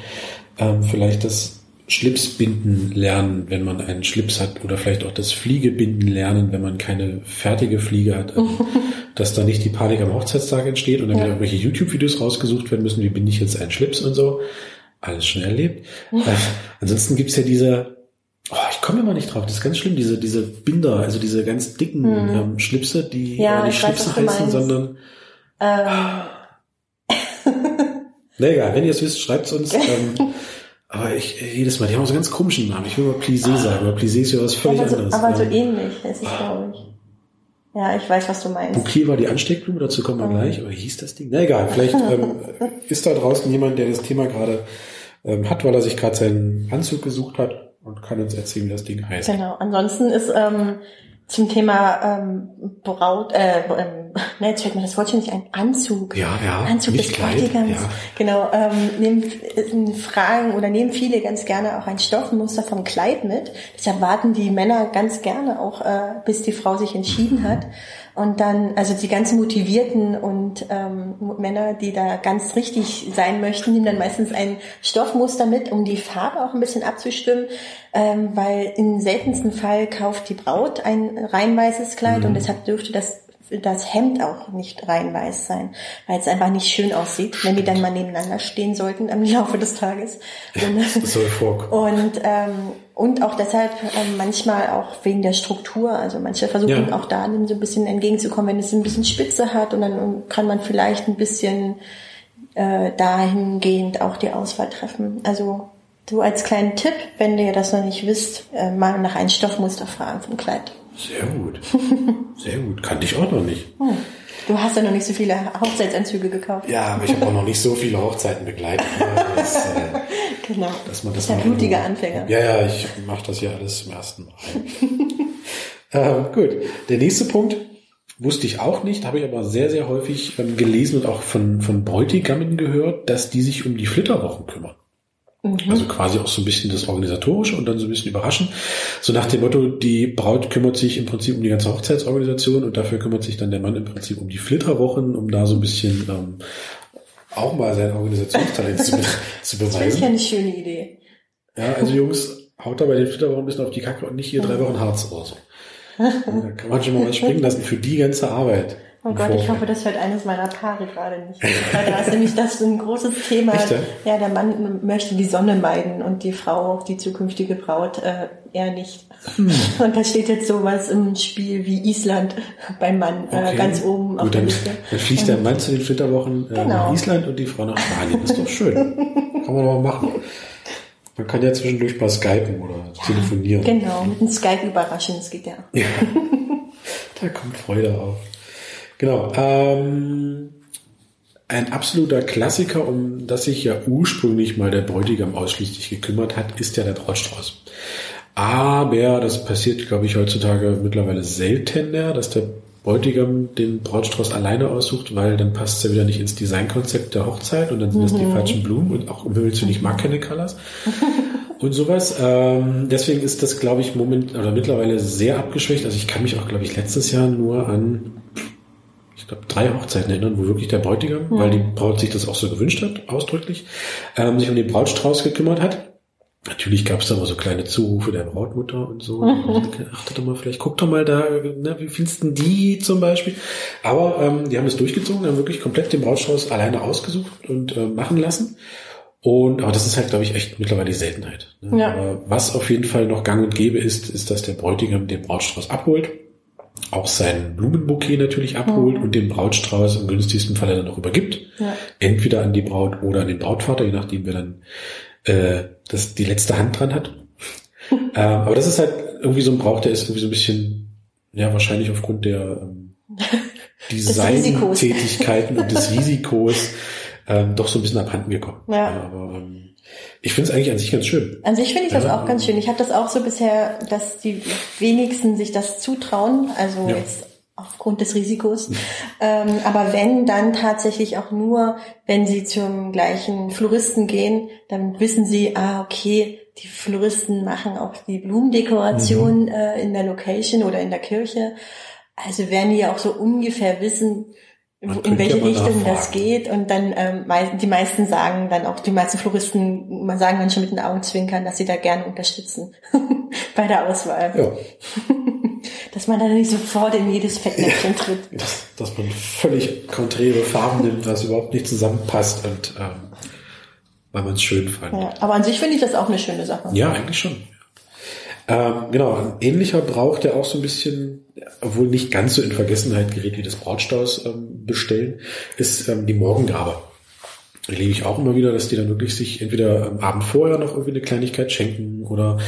ähm, 0.58 0.82
vielleicht 0.82 1.24
das 1.24 1.63
Schlipsbinden 1.86 2.92
lernen, 2.92 3.44
wenn 3.48 3.64
man 3.64 3.80
einen 3.80 4.04
Schlips 4.04 4.40
hat 4.40 4.64
oder 4.64 4.78
vielleicht 4.78 5.04
auch 5.04 5.12
das 5.12 5.32
Fliegebinden 5.32 6.08
lernen, 6.08 6.50
wenn 6.50 6.62
man 6.62 6.78
keine 6.78 7.20
fertige 7.24 7.78
Fliege 7.78 8.16
hat, 8.16 8.34
ähm, 8.36 8.58
dass 9.14 9.34
da 9.34 9.44
nicht 9.44 9.64
die 9.64 9.68
Panik 9.68 10.00
am 10.00 10.14
Hochzeitstag 10.14 10.66
entsteht 10.66 11.02
und 11.02 11.08
dann 11.08 11.18
wieder 11.18 11.26
irgendwelche 11.28 11.56
YouTube-Videos 11.56 12.20
rausgesucht 12.20 12.70
werden 12.70 12.82
müssen, 12.82 13.02
wie 13.02 13.10
binde 13.10 13.30
ich 13.30 13.40
jetzt 13.40 13.60
einen 13.60 13.70
Schlips 13.70 14.00
und 14.00 14.14
so. 14.14 14.40
Alles 15.00 15.26
schon 15.26 15.42
erlebt. 15.42 15.86
Äh, 16.12 16.20
ansonsten 16.80 17.16
gibt's 17.16 17.36
ja 17.36 17.42
diese, 17.42 17.98
oh, 18.50 18.56
ich 18.70 18.80
komme 18.80 19.00
immer 19.00 19.12
nicht 19.12 19.32
drauf, 19.32 19.44
das 19.44 19.56
ist 19.56 19.62
ganz 19.62 19.76
schlimm, 19.76 19.96
diese, 19.96 20.18
diese 20.18 20.42
Binder, 20.42 21.00
also 21.00 21.18
diese 21.18 21.44
ganz 21.44 21.74
dicken 21.74 22.04
ähm, 22.06 22.58
Schlipse, 22.58 23.04
die 23.04 23.36
Ja, 23.36 23.64
nicht 23.66 23.76
ich 23.76 23.82
weiß, 23.82 24.02
Schlipse 24.04 24.20
du 24.20 24.30
heißen, 24.30 24.50
sondern 24.50 24.96
Ähm, 25.60 25.86
Na 28.38 28.48
egal, 28.48 28.74
wenn 28.74 28.84
ihr 28.84 28.90
es 28.90 29.02
wisst, 29.02 29.20
schreibt's 29.20 29.52
uns. 29.52 29.74
Ähm, 29.74 30.34
aber 30.88 31.14
ich 31.14 31.42
äh, 31.42 31.56
jedes 31.56 31.80
Mal, 31.80 31.86
die 31.86 31.94
haben 31.94 32.02
auch 32.02 32.06
so 32.06 32.14
ganz 32.14 32.30
komischen 32.30 32.68
Namen. 32.68 32.86
Ich 32.86 32.98
will 32.98 33.06
mal 33.06 33.16
Plissé 33.16 33.56
sagen, 33.56 33.86
aber 33.86 33.96
Plissé 33.96 34.20
ist 34.20 34.32
ja 34.32 34.42
was 34.42 34.54
völlig 34.54 34.80
aber 34.80 34.88
so, 34.88 34.96
anderes. 34.96 35.14
aber 35.14 35.36
so 35.36 35.42
ähnlich 35.42 36.04
ist 36.04 36.22
es, 36.22 36.28
glaube 36.28 36.72
ich. 36.74 36.80
Ja, 37.74 37.96
ich 37.96 38.08
weiß, 38.08 38.28
was 38.28 38.42
du 38.42 38.50
meinst. 38.50 38.74
Bouquet 38.74 39.08
war 39.08 39.16
die 39.16 39.26
Ansteckblume, 39.26 39.80
dazu 39.80 40.02
kommen 40.04 40.20
wir 40.20 40.28
gleich. 40.28 40.62
Oder 40.62 40.70
hieß 40.70 40.98
das 40.98 41.16
Ding? 41.16 41.28
Na 41.32 41.40
egal, 41.40 41.68
vielleicht 41.68 41.94
ähm, 42.10 42.36
ist 42.88 43.04
da 43.04 43.14
draußen 43.14 43.50
jemand, 43.50 43.78
der 43.78 43.88
das 43.88 44.02
Thema 44.02 44.26
gerade 44.26 44.60
ähm, 45.24 45.50
hat, 45.50 45.64
weil 45.64 45.74
er 45.74 45.82
sich 45.82 45.96
gerade 45.96 46.14
seinen 46.14 46.68
Anzug 46.70 47.02
gesucht 47.02 47.38
hat 47.38 47.72
und 47.82 48.00
kann 48.00 48.20
uns 48.20 48.34
erzählen, 48.34 48.66
wie 48.66 48.72
das 48.72 48.84
Ding 48.84 49.08
heißt. 49.08 49.28
Genau. 49.28 49.56
Ansonsten 49.58 50.10
ist 50.10 50.32
ähm, 50.34 50.76
zum 51.26 51.48
Thema 51.48 52.00
ähm, 52.02 52.48
Braut, 52.84 53.32
äh, 53.32 53.60
ähm, 53.60 54.12
ne, 54.40 54.50
jetzt 54.50 54.62
fällt 54.62 54.74
mir 54.74 54.82
das 54.82 54.96
Wort 54.96 55.10
schon 55.10 55.20
nicht 55.20 55.32
ein, 55.32 55.44
Anzug. 55.52 56.16
Ja, 56.16 56.38
ja. 56.44 56.60
Anzug 56.64 56.94
nicht 56.94 57.10
des 57.10 57.18
Bräutigams. 57.18 57.70
ja. 57.70 57.88
Genau, 58.16 58.50
ähm, 58.52 58.90
nehmen 58.98 59.22
äh, 59.22 59.94
fragen 59.94 60.52
oder 60.54 60.68
nehmen 60.68 60.92
viele 60.92 61.20
ganz 61.20 61.44
gerne 61.44 61.78
auch 61.78 61.86
ein 61.86 61.98
Stoffmuster 61.98 62.62
vom 62.62 62.84
Kleid 62.84 63.24
mit. 63.24 63.52
Deshalb 63.76 64.00
warten 64.00 64.34
die 64.34 64.50
Männer 64.50 64.86
ganz 64.92 65.22
gerne 65.22 65.60
auch, 65.60 65.80
äh, 65.80 66.14
bis 66.24 66.42
die 66.42 66.52
Frau 66.52 66.76
sich 66.76 66.94
entschieden 66.94 67.40
Mhm. 67.42 67.48
hat. 67.48 67.66
Und 68.14 68.38
dann, 68.38 68.74
also 68.76 68.94
die 68.94 69.08
ganz 69.08 69.32
motivierten 69.32 70.16
und 70.16 70.66
ähm, 70.70 71.14
Männer, 71.38 71.74
die 71.74 71.92
da 71.92 72.16
ganz 72.16 72.54
richtig 72.54 73.10
sein 73.12 73.40
möchten, 73.40 73.72
nehmen 73.72 73.86
dann 73.86 73.98
meistens 73.98 74.32
ein 74.32 74.58
Stoffmuster 74.82 75.46
mit, 75.46 75.72
um 75.72 75.84
die 75.84 75.96
Farbe 75.96 76.44
auch 76.44 76.54
ein 76.54 76.60
bisschen 76.60 76.84
abzustimmen, 76.84 77.46
ähm, 77.92 78.30
weil 78.34 78.72
im 78.76 79.00
seltensten 79.00 79.50
Fall 79.50 79.88
kauft 79.88 80.28
die 80.28 80.34
Braut 80.34 80.84
ein 80.84 81.18
rein 81.18 81.56
weißes 81.56 81.96
Kleid 81.96 82.20
Mhm. 82.20 82.26
und 82.26 82.34
deshalb 82.34 82.64
dürfte 82.64 82.92
das 82.92 83.23
das 83.50 83.92
Hemd 83.92 84.22
auch 84.22 84.48
nicht 84.48 84.88
rein 84.88 85.12
weiß 85.12 85.46
sein, 85.46 85.74
weil 86.06 86.18
es 86.18 86.28
einfach 86.28 86.50
nicht 86.50 86.66
schön 86.66 86.92
aussieht, 86.92 87.44
wenn 87.44 87.56
die 87.56 87.64
dann 87.64 87.80
mal 87.80 87.90
nebeneinander 87.90 88.38
stehen 88.38 88.74
sollten 88.74 89.08
im 89.08 89.22
Laufe 89.32 89.58
des 89.58 89.74
Tages. 89.74 90.18
Und, 90.54 91.06
vorkommen. 91.28 92.00
und, 92.00 92.20
ähm, 92.24 92.72
und 92.94 93.22
auch 93.22 93.34
deshalb 93.34 93.70
ähm, 93.82 94.16
manchmal 94.16 94.70
auch 94.70 95.04
wegen 95.04 95.22
der 95.22 95.32
Struktur. 95.34 95.92
Also 95.92 96.18
manche 96.20 96.48
versuchen 96.48 96.88
Ja. 96.88 96.96
auch 96.96 97.04
da 97.06 97.26
dem 97.26 97.46
so 97.46 97.54
ein 97.54 97.60
bisschen 97.60 97.86
entgegenzukommen, 97.86 98.48
wenn 98.48 98.58
es 98.58 98.72
ein 98.72 98.82
bisschen 98.82 99.04
Spitze 99.04 99.52
hat 99.52 99.74
und 99.74 99.82
dann 99.82 100.22
kann 100.28 100.46
man 100.46 100.60
vielleicht 100.60 101.08
ein 101.08 101.16
bisschen 101.16 101.76
äh, 102.54 102.92
dahingehend 102.96 104.00
auch 104.00 104.16
die 104.16 104.30
Auswahl 104.30 104.70
treffen. 104.70 105.20
Also 105.24 105.68
so 106.08 106.20
als 106.20 106.44
kleinen 106.44 106.76
Tipp, 106.76 106.94
wenn 107.18 107.38
ihr 107.38 107.52
das 107.52 107.72
noch 107.72 107.84
nicht 107.84 108.06
wisst, 108.06 108.44
äh, 108.54 108.70
mal 108.70 108.98
nach 108.98 109.16
einem 109.16 109.28
Stoffmuster 109.28 109.86
fragen 109.86 110.20
vom 110.20 110.36
Kleid. 110.36 110.72
Sehr 110.96 111.26
gut. 111.26 111.60
Sehr 112.38 112.58
gut. 112.58 112.82
Kannte 112.82 113.04
ich 113.04 113.16
auch 113.16 113.30
noch 113.30 113.42
nicht. 113.42 113.66
Hm. 113.78 113.96
Du 114.46 114.58
hast 114.58 114.76
ja 114.76 114.82
noch 114.82 114.90
nicht 114.90 115.06
so 115.06 115.12
viele 115.14 115.36
Hochzeitsanzüge 115.58 116.28
gekauft. 116.28 116.68
Ja, 116.68 116.82
aber 116.94 117.04
ich 117.04 117.12
habe 117.14 117.26
auch 117.26 117.32
noch 117.32 117.44
nicht 117.44 117.58
so 117.60 117.74
viele 117.74 117.98
Hochzeiten 118.00 118.44
begleitet. 118.44 118.86
Das, 119.36 119.56
äh, 119.74 119.80
Genau. 120.46 120.70
dass 120.86 121.02
man 121.04 121.14
das 121.14 121.26
der 121.28 121.36
mal- 121.36 121.42
blutige 121.44 121.78
Anfänger. 121.78 122.28
Ja, 122.28 122.38
ja, 122.38 122.66
ich 122.66 122.86
mache 123.06 123.26
das 123.26 123.40
ja 123.40 123.52
alles 123.54 123.84
zum 123.84 123.92
ersten 123.94 124.26
Mal. 124.26 124.34
ähm, 125.92 126.26
gut, 126.34 126.50
der 126.90 126.98
nächste 126.98 127.24
Punkt 127.24 127.56
wusste 128.18 128.46
ich 128.46 128.60
auch 128.60 128.84
nicht, 128.84 129.06
habe 129.06 129.18
ich 129.20 129.24
aber 129.24 129.44
sehr, 129.44 129.70
sehr 129.70 129.88
häufig 129.88 130.38
ähm, 130.38 130.56
gelesen 130.58 131.00
und 131.00 131.06
auch 131.06 131.22
von, 131.22 131.62
von 131.62 131.84
Bräutigammen 131.84 132.56
gehört, 132.58 133.08
dass 133.08 133.30
die 133.30 133.40
sich 133.40 133.64
um 133.64 133.76
die 133.78 133.86
Flitterwochen 133.86 134.46
kümmern. 134.46 134.74
Also 135.68 135.84
quasi 135.84 136.18
auch 136.18 136.26
so 136.26 136.40
ein 136.40 136.46
bisschen 136.46 136.70
das 136.70 136.88
Organisatorische 136.88 137.56
und 137.56 137.66
dann 137.66 137.78
so 137.78 137.86
ein 137.86 137.90
bisschen 137.90 138.10
überraschen. 138.10 138.48
So 139.02 139.12
nach 139.12 139.26
dem 139.26 139.42
Motto, 139.42 139.68
die 139.68 140.06
Braut 140.06 140.48
kümmert 140.48 140.76
sich 140.78 140.96
im 140.96 141.04
Prinzip 141.04 141.36
um 141.36 141.42
die 141.42 141.50
ganze 141.50 141.70
Hochzeitsorganisation 141.70 142.64
und 142.64 142.76
dafür 142.78 142.98
kümmert 142.98 143.24
sich 143.24 143.36
dann 143.36 143.50
der 143.50 143.60
Mann 143.60 143.76
im 143.76 143.84
Prinzip 143.84 144.18
um 144.18 144.28
die 144.28 144.38
Flitterwochen, 144.38 145.14
um 145.14 145.30
da 145.30 145.44
so 145.44 145.54
ein 145.56 145.60
bisschen 145.60 146.06
ähm, 146.08 146.38
auch 147.34 147.54
mal 147.56 147.74
sein 147.74 147.92
Organisationstalent 147.92 148.82
zu, 148.82 148.92
zu 149.42 149.58
Das 149.58 149.58
finde 149.58 149.64
ich 149.66 149.74
beweisen. 149.74 150.00
ja 150.02 150.08
eine 150.08 150.18
schöne 150.18 150.56
Idee. 150.56 150.98
Ja, 151.58 151.74
also 151.74 151.92
Jungs, 151.92 152.50
haut 152.64 152.80
da 152.80 152.86
bei 152.86 152.94
den 152.94 153.06
Flitterwochen 153.06 153.42
ein 153.42 153.46
bisschen 153.46 153.66
auf 153.66 153.70
die 153.70 153.80
Kacke 153.80 154.06
und 154.06 154.16
nicht 154.16 154.30
hier 154.30 154.40
drei 154.40 154.58
Wochen 154.58 154.80
Harz 154.80 155.08
oder 155.10 155.26
so. 155.26 155.36
Da 155.98 156.50
kann 156.56 156.70
man 156.70 156.82
schon 156.82 156.94
mal 156.94 157.08
was 157.08 157.16
springen 157.16 157.40
lassen 157.40 157.62
für 157.62 157.76
die 157.76 157.98
ganze 157.98 158.30
Arbeit. 158.30 158.76
Oh 159.06 159.12
Gott, 159.12 159.34
ich 159.34 159.46
hört 159.46 159.62
eines 159.62 159.84
hört 159.84 159.96
eines 159.98 160.24
meiner 160.24 160.46
Paare 160.48 160.86
gerade 160.86 161.26
nicht. 161.26 161.42
Weil 161.42 161.86
da 161.86 161.98
ist 161.98 162.10
nämlich 162.10 162.34
das 162.34 162.62
ein 162.62 162.78
großes 162.78 163.28
Thema. 163.28 163.52
Echt, 163.52 163.70
ja? 163.70 163.78
ja, 164.06 164.18
der 164.18 164.30
Mann 164.30 164.80
möchte 164.82 165.14
die 165.14 165.26
Sonne 165.26 165.56
meiden 165.56 166.00
und 166.00 166.22
die 166.22 166.32
Frau, 166.32 166.82
die 166.88 166.96
zukünftige 166.96 167.54
Braut, 167.54 168.02
äh, 168.02 168.28
eher 168.54 168.72
nicht. 168.72 169.06
Hm. 169.36 169.50
Und 169.80 169.94
da 169.94 170.02
steht 170.02 170.28
jetzt 170.30 170.46
sowas 170.48 170.88
im 170.88 171.14
Spiel 171.16 171.66
wie 171.66 171.86
Island 171.90 172.34
beim 172.80 172.98
Mann 172.98 173.28
äh, 173.30 173.44
Okay. 173.44 173.56
ganz 173.56 173.82
oben 173.84 174.18
auf 174.18 174.24
Gut, 174.24 174.34
der 174.34 174.40
dann, 174.40 174.48
Liste. 174.48 174.70
dann 174.90 174.98
fliegt 174.98 175.28
der 175.28 175.36
Mann 175.36 175.58
zu 175.58 175.72
den 175.72 175.80
Flitterwochen 175.82 176.46
äh, 176.50 176.54
Genau. 176.54 176.66
nach 176.68 176.92
Island 176.94 177.26
und 177.26 177.38
die 177.38 177.46
Frau 177.46 177.66
nach 177.66 177.76
Spanien. 177.76 178.24
Ist 178.24 178.38
doch 178.38 178.48
schön. 178.48 178.74
kann 179.44 179.54
man 179.54 179.64
doch 179.66 179.72
mal 179.74 179.82
machen. 179.82 180.08
Man 181.18 181.26
kann 181.26 181.42
ja 181.42 181.52
zwischendurch 181.52 182.00
mal 182.00 182.08
skypen 182.08 182.62
oder 182.62 182.74
telefonieren. 183.06 183.62
Genau, 183.64 184.04
mit 184.04 184.20
einem 184.20 184.30
Skype 184.30 184.66
überraschen, 184.66 185.16
das 185.18 185.30
geht 185.30 185.46
ja. 185.46 185.54
Ja. 185.72 185.84
da 187.20 187.28
kommt 187.28 187.56
Freude 187.58 187.94
auf. 188.00 188.16
Genau. 189.04 189.30
Ähm, 189.36 190.48
ein 191.46 191.72
absoluter 191.72 192.22
Klassiker, 192.22 192.88
um 192.88 193.26
das 193.26 193.44
sich 193.44 193.62
ja 193.62 193.74
ursprünglich 193.86 194.56
mal 194.56 194.70
der 194.70 194.80
Bräutigam 194.80 195.34
ausschließlich 195.34 195.90
gekümmert 195.90 196.38
hat, 196.38 196.58
ist 196.58 196.78
ja 196.78 196.84
der 196.84 196.92
Brautstrauß. 196.92 197.64
Aber 198.34 199.20
das 199.20 199.44
passiert, 199.44 199.86
glaube 199.88 200.06
ich, 200.06 200.16
heutzutage 200.16 200.78
mittlerweile 200.82 201.22
seltener, 201.22 202.14
dass 202.14 202.30
der 202.30 202.44
Bräutigam 202.82 203.54
den 203.54 203.80
Brautstrauß 203.80 204.32
alleine 204.32 204.70
aussucht, 204.70 205.14
weil 205.14 205.36
dann 205.36 205.52
passt 205.52 205.78
es 205.78 205.84
ja 205.84 205.92
wieder 205.92 206.04
nicht 206.04 206.20
ins 206.20 206.34
Designkonzept 206.34 207.14
der 207.14 207.26
Hochzeit 207.26 207.72
und 207.72 207.80
dann 207.80 207.90
sind 207.90 208.04
das 208.04 208.14
die 208.14 208.24
falschen 208.24 208.62
Blumen 208.62 208.90
und 208.90 209.10
auch 209.10 209.26
im 209.26 209.34
Himmel 209.34 209.52
ich 209.52 209.82
mag 209.82 209.98
keine 209.98 210.18
Colors 210.18 210.56
und 211.58 211.72
sowas. 211.72 212.16
Ähm, 212.18 212.88
deswegen 212.90 213.20
ist 213.20 213.42
das, 213.42 213.60
glaube 213.60 213.82
ich, 213.82 213.94
moment 213.94 214.34
oder 214.34 214.50
mittlerweile 214.50 214.98
sehr 214.98 215.38
abgeschwächt. 215.38 215.84
Also 215.84 215.94
ich 215.94 216.06
kann 216.06 216.22
mich 216.22 216.38
auch, 216.38 216.48
glaube 216.48 216.64
ich, 216.64 216.74
letztes 216.74 217.12
Jahr 217.12 217.28
nur 217.28 217.68
an, 217.68 218.23
ich 219.24 219.28
glaube, 219.28 219.46
drei 219.48 219.70
Hochzeiten 219.70 220.10
erinnern, 220.10 220.36
wo 220.36 220.46
wirklich 220.46 220.68
der 220.68 220.80
Bräutigam, 220.80 221.30
weil 221.30 221.48
die 221.48 221.64
Braut 221.74 221.98
sich 221.98 222.10
das 222.10 222.28
auch 222.28 222.34
so 222.34 222.50
gewünscht 222.50 222.82
hat, 222.82 223.08
ausdrücklich, 223.08 223.64
ähm, 224.18 224.38
sich 224.38 224.50
um 224.50 224.54
den 224.54 224.66
Brautstrauß 224.66 225.24
gekümmert 225.24 225.62
hat. 225.62 225.94
Natürlich 226.46 226.84
gab 226.84 227.00
es 227.00 227.08
da 227.08 227.16
mal 227.16 227.24
so 227.24 227.36
kleine 227.36 227.64
Zurufe 227.64 228.12
der 228.12 228.24
Brautmutter 228.24 228.86
und 228.86 229.02
so. 229.02 229.22
Achtet 229.94 230.18
doch 230.18 230.24
mal, 230.24 230.36
vielleicht 230.36 230.58
guckt 230.58 230.82
doch 230.82 230.90
mal 230.90 231.06
da, 231.06 231.20
ne, 231.20 231.76
wie 231.78 231.88
findest 231.88 232.22
denn 232.22 232.34
die 232.34 232.78
zum 232.80 233.00
Beispiel? 233.00 233.34
Aber 233.82 234.20
ähm, 234.20 234.50
die 234.50 234.58
haben 234.58 234.66
das 234.66 234.76
durchgezogen, 234.76 235.26
haben 235.26 235.38
wirklich 235.38 235.62
komplett 235.62 235.94
den 235.94 236.02
Brautstrauß 236.02 236.50
alleine 236.50 236.82
ausgesucht 236.82 237.48
und 237.48 237.74
äh, 237.78 237.86
machen 237.86 238.18
lassen. 238.18 238.58
Und 239.22 239.62
aber 239.62 239.72
das 239.72 239.86
ist 239.86 239.96
halt, 239.96 240.10
glaube 240.10 240.24
ich, 240.24 240.34
echt 240.34 240.58
mittlerweile 240.58 240.90
die 240.90 240.92
Seltenheit. 240.92 241.56
Ne? 241.62 241.80
Ja. 241.80 241.94
Aber 241.94 242.24
was 242.26 242.54
auf 242.54 242.68
jeden 242.68 242.84
Fall 242.84 243.06
noch 243.06 243.24
gang 243.24 243.42
und 243.42 243.54
gäbe 243.54 243.78
ist, 243.78 244.10
ist, 244.10 244.30
dass 244.30 244.42
der 244.42 244.52
Bräutigam 244.52 245.06
den 245.06 245.22
Brautstrauß 245.22 245.70
abholt, 245.70 246.10
auch 246.90 247.06
sein 247.06 247.56
Blumenbouquet 247.56 248.16
natürlich 248.16 248.56
abholt 248.56 248.96
und 248.96 249.14
den 249.14 249.28
Brautstrauß 249.28 249.96
im 250.00 250.08
günstigsten 250.08 250.56
Falle 250.56 250.76
dann 250.76 250.86
noch 250.86 250.98
übergibt. 250.98 251.40
Ja. 251.58 251.76
Entweder 251.98 252.42
an 252.42 252.52
die 252.52 252.62
Braut 252.62 253.02
oder 253.02 253.22
an 253.22 253.28
den 253.28 253.38
Brautvater, 253.38 253.84
je 253.84 253.92
nachdem, 253.92 254.26
wer 254.26 254.32
dann 254.32 254.62
äh, 255.24 255.64
das 255.88 256.14
die 256.14 256.24
letzte 256.24 256.58
Hand 256.58 256.78
dran 256.78 256.94
hat. 256.94 257.14
ähm, 257.90 258.08
aber 258.14 258.54
das 258.54 258.66
ist 258.66 258.78
halt 258.78 258.92
irgendwie 259.20 259.42
so 259.42 259.52
ein 259.52 259.58
Brauch, 259.58 259.80
der 259.80 259.92
ist 259.92 260.04
irgendwie 260.04 260.20
so 260.20 260.26
ein 260.26 260.30
bisschen, 260.30 260.90
ja, 261.32 261.52
wahrscheinlich 261.52 261.90
aufgrund 261.90 262.24
der 262.24 262.60
ähm. 262.62 262.96
Designtätigkeiten 263.90 265.58
und 265.58 265.70
des 265.70 265.90
Risikos 265.96 266.70
ähm, 267.26 267.54
doch 267.54 267.68
so 267.68 267.78
ein 267.78 267.82
bisschen 267.82 267.98
abhanden 267.98 268.30
gekommen. 268.30 268.62
Ja. 268.68 268.88
aber 268.88 269.34
ähm, 269.36 269.73
ich 270.22 270.32
finde 270.34 270.50
es 270.50 270.54
eigentlich 270.56 270.70
an 270.70 270.78
sich 270.78 270.90
ganz 270.92 271.06
schön. 271.06 271.38
An 271.42 271.56
sich 271.56 271.72
finde 271.72 271.88
ich 271.88 271.92
das 271.92 272.04
Ja. 272.04 272.20
auch 272.20 272.26
ganz 272.26 272.44
schön. 272.44 272.56
Ich 272.58 272.68
habe 272.68 272.78
das 272.78 272.90
auch 272.90 273.08
so 273.08 273.20
bisher, 273.22 273.78
dass 273.90 274.18
die 274.18 274.42
wenigsten 274.78 275.36
sich 275.36 275.52
das 275.52 275.80
zutrauen, 275.80 276.50
also 276.56 276.88
Ja. 276.88 276.96
jetzt 276.96 277.26
aufgrund 277.56 278.00
des 278.00 278.14
Risikos. 278.16 278.70
Ähm, 279.20 279.48
aber 279.64 279.92
wenn, 279.92 280.26
dann 280.26 280.52
tatsächlich 280.54 281.18
auch 281.18 281.30
nur, 281.30 281.76
wenn 282.06 282.26
sie 282.26 282.42
zum 282.44 282.90
gleichen 282.90 283.50
Floristen 283.52 284.06
gehen, 284.08 284.48
dann 284.68 284.98
wissen 284.98 285.24
sie, 285.24 285.54
ah, 285.54 285.80
okay, 285.82 286.40
die 286.58 286.66
Floristen 286.66 287.44
machen 287.44 287.78
auch 287.78 287.92
die 288.08 288.18
Blumendekoration 288.18 289.48
äh, 289.48 289.80
in 289.80 289.92
der 289.92 290.04
Location 290.04 290.62
oder 290.64 290.80
in 290.80 290.90
der 290.90 290.98
Kirche. 290.98 291.54
Also 292.16 292.50
werden 292.50 292.70
die 292.70 292.78
ja 292.78 292.92
auch 292.92 292.98
so 292.98 293.12
ungefähr 293.12 293.80
wissen, 293.80 294.34
Man 294.86 295.00
in 295.00 295.18
welche 295.18 295.38
ja 295.38 295.44
Richtung 295.44 295.84
das 295.84 296.10
geht. 296.10 296.48
Und 296.48 296.70
dann 296.70 296.94
ähm, 296.96 297.26
die 297.60 297.66
meisten 297.66 298.06
sagen 298.06 298.48
dann 298.50 298.66
auch, 298.66 298.80
die 298.80 298.90
meisten 298.90 299.18
Floristen 299.18 300.04
man 300.06 300.18
sagen 300.18 300.38
dann 300.38 300.50
schon 300.50 300.62
mit 300.62 300.72
den 300.72 300.80
Augenzwinkern, 300.80 301.44
dass 301.44 301.56
sie 301.56 301.64
da 301.64 301.76
gerne 301.76 302.04
unterstützen 302.04 302.74
bei 303.56 303.66
der 303.66 303.88
Auswahl. 303.88 304.32
Ja, 304.36 304.52
Dass 305.92 306.08
man 306.08 306.18
da 306.18 306.26
nicht 306.28 306.50
sofort 306.50 306.94
in 306.94 307.10
jedes 307.12 307.38
Fettnäpfchen 307.38 307.96
tritt. 307.96 308.18
dass, 308.32 308.66
dass 308.76 308.98
man 308.98 309.08
völlig 309.10 309.86
konträre 309.86 310.40
Farben 310.40 310.84
nimmt, 310.84 311.06
was 311.06 311.24
überhaupt 311.24 311.54
nicht 311.54 311.66
zusammenpasst 311.66 312.44
und 312.44 312.74
ähm, 312.78 312.90
weil 314.12 314.22
man 314.22 314.34
es 314.34 314.42
schön 314.42 314.68
fand. 314.68 314.92
Ja, 314.92 315.14
aber 315.20 315.34
an 315.34 315.44
sich 315.44 315.58
finde 315.58 315.76
ich 315.76 315.80
das 315.80 315.94
auch 315.94 316.08
eine 316.08 316.18
schöne 316.18 316.44
Sache. 316.46 316.68
Ja, 316.72 316.92
eigentlich 316.92 317.18
schon. 317.18 317.36
Ähm, 318.46 318.90
genau, 318.90 319.14
ein 319.14 319.32
ähnlicher 319.40 319.80
Brauch, 319.80 320.18
der 320.18 320.36
auch 320.36 320.44
so 320.44 320.58
ein 320.58 320.62
bisschen, 320.62 321.24
obwohl 321.60 321.86
nicht 321.86 322.10
ganz 322.10 322.34
so 322.34 322.42
in 322.42 322.52
Vergessenheit 322.52 323.14
gerät 323.14 323.38
wie 323.38 323.42
das 323.42 323.56
Brautstaus 323.56 324.24
ähm, 324.26 324.66
bestellen, 324.66 325.20
ist 325.56 325.88
ähm, 325.88 326.06
die 326.06 326.14
Morgengabe. 326.14 326.76
Erlebe 327.66 327.90
ich 327.90 328.04
auch 328.04 328.18
immer 328.18 328.36
wieder, 328.36 328.52
dass 328.52 328.68
die 328.68 328.76
dann 328.76 328.88
wirklich 328.88 329.14
sich 329.16 329.40
entweder 329.40 329.86
am 329.86 329.98
Abend 330.00 330.24
vorher 330.24 330.58
noch 330.58 330.72
irgendwie 330.72 330.90
eine 330.90 331.00
Kleinigkeit 331.00 331.50
schenken 331.50 332.04
oder 332.04 332.38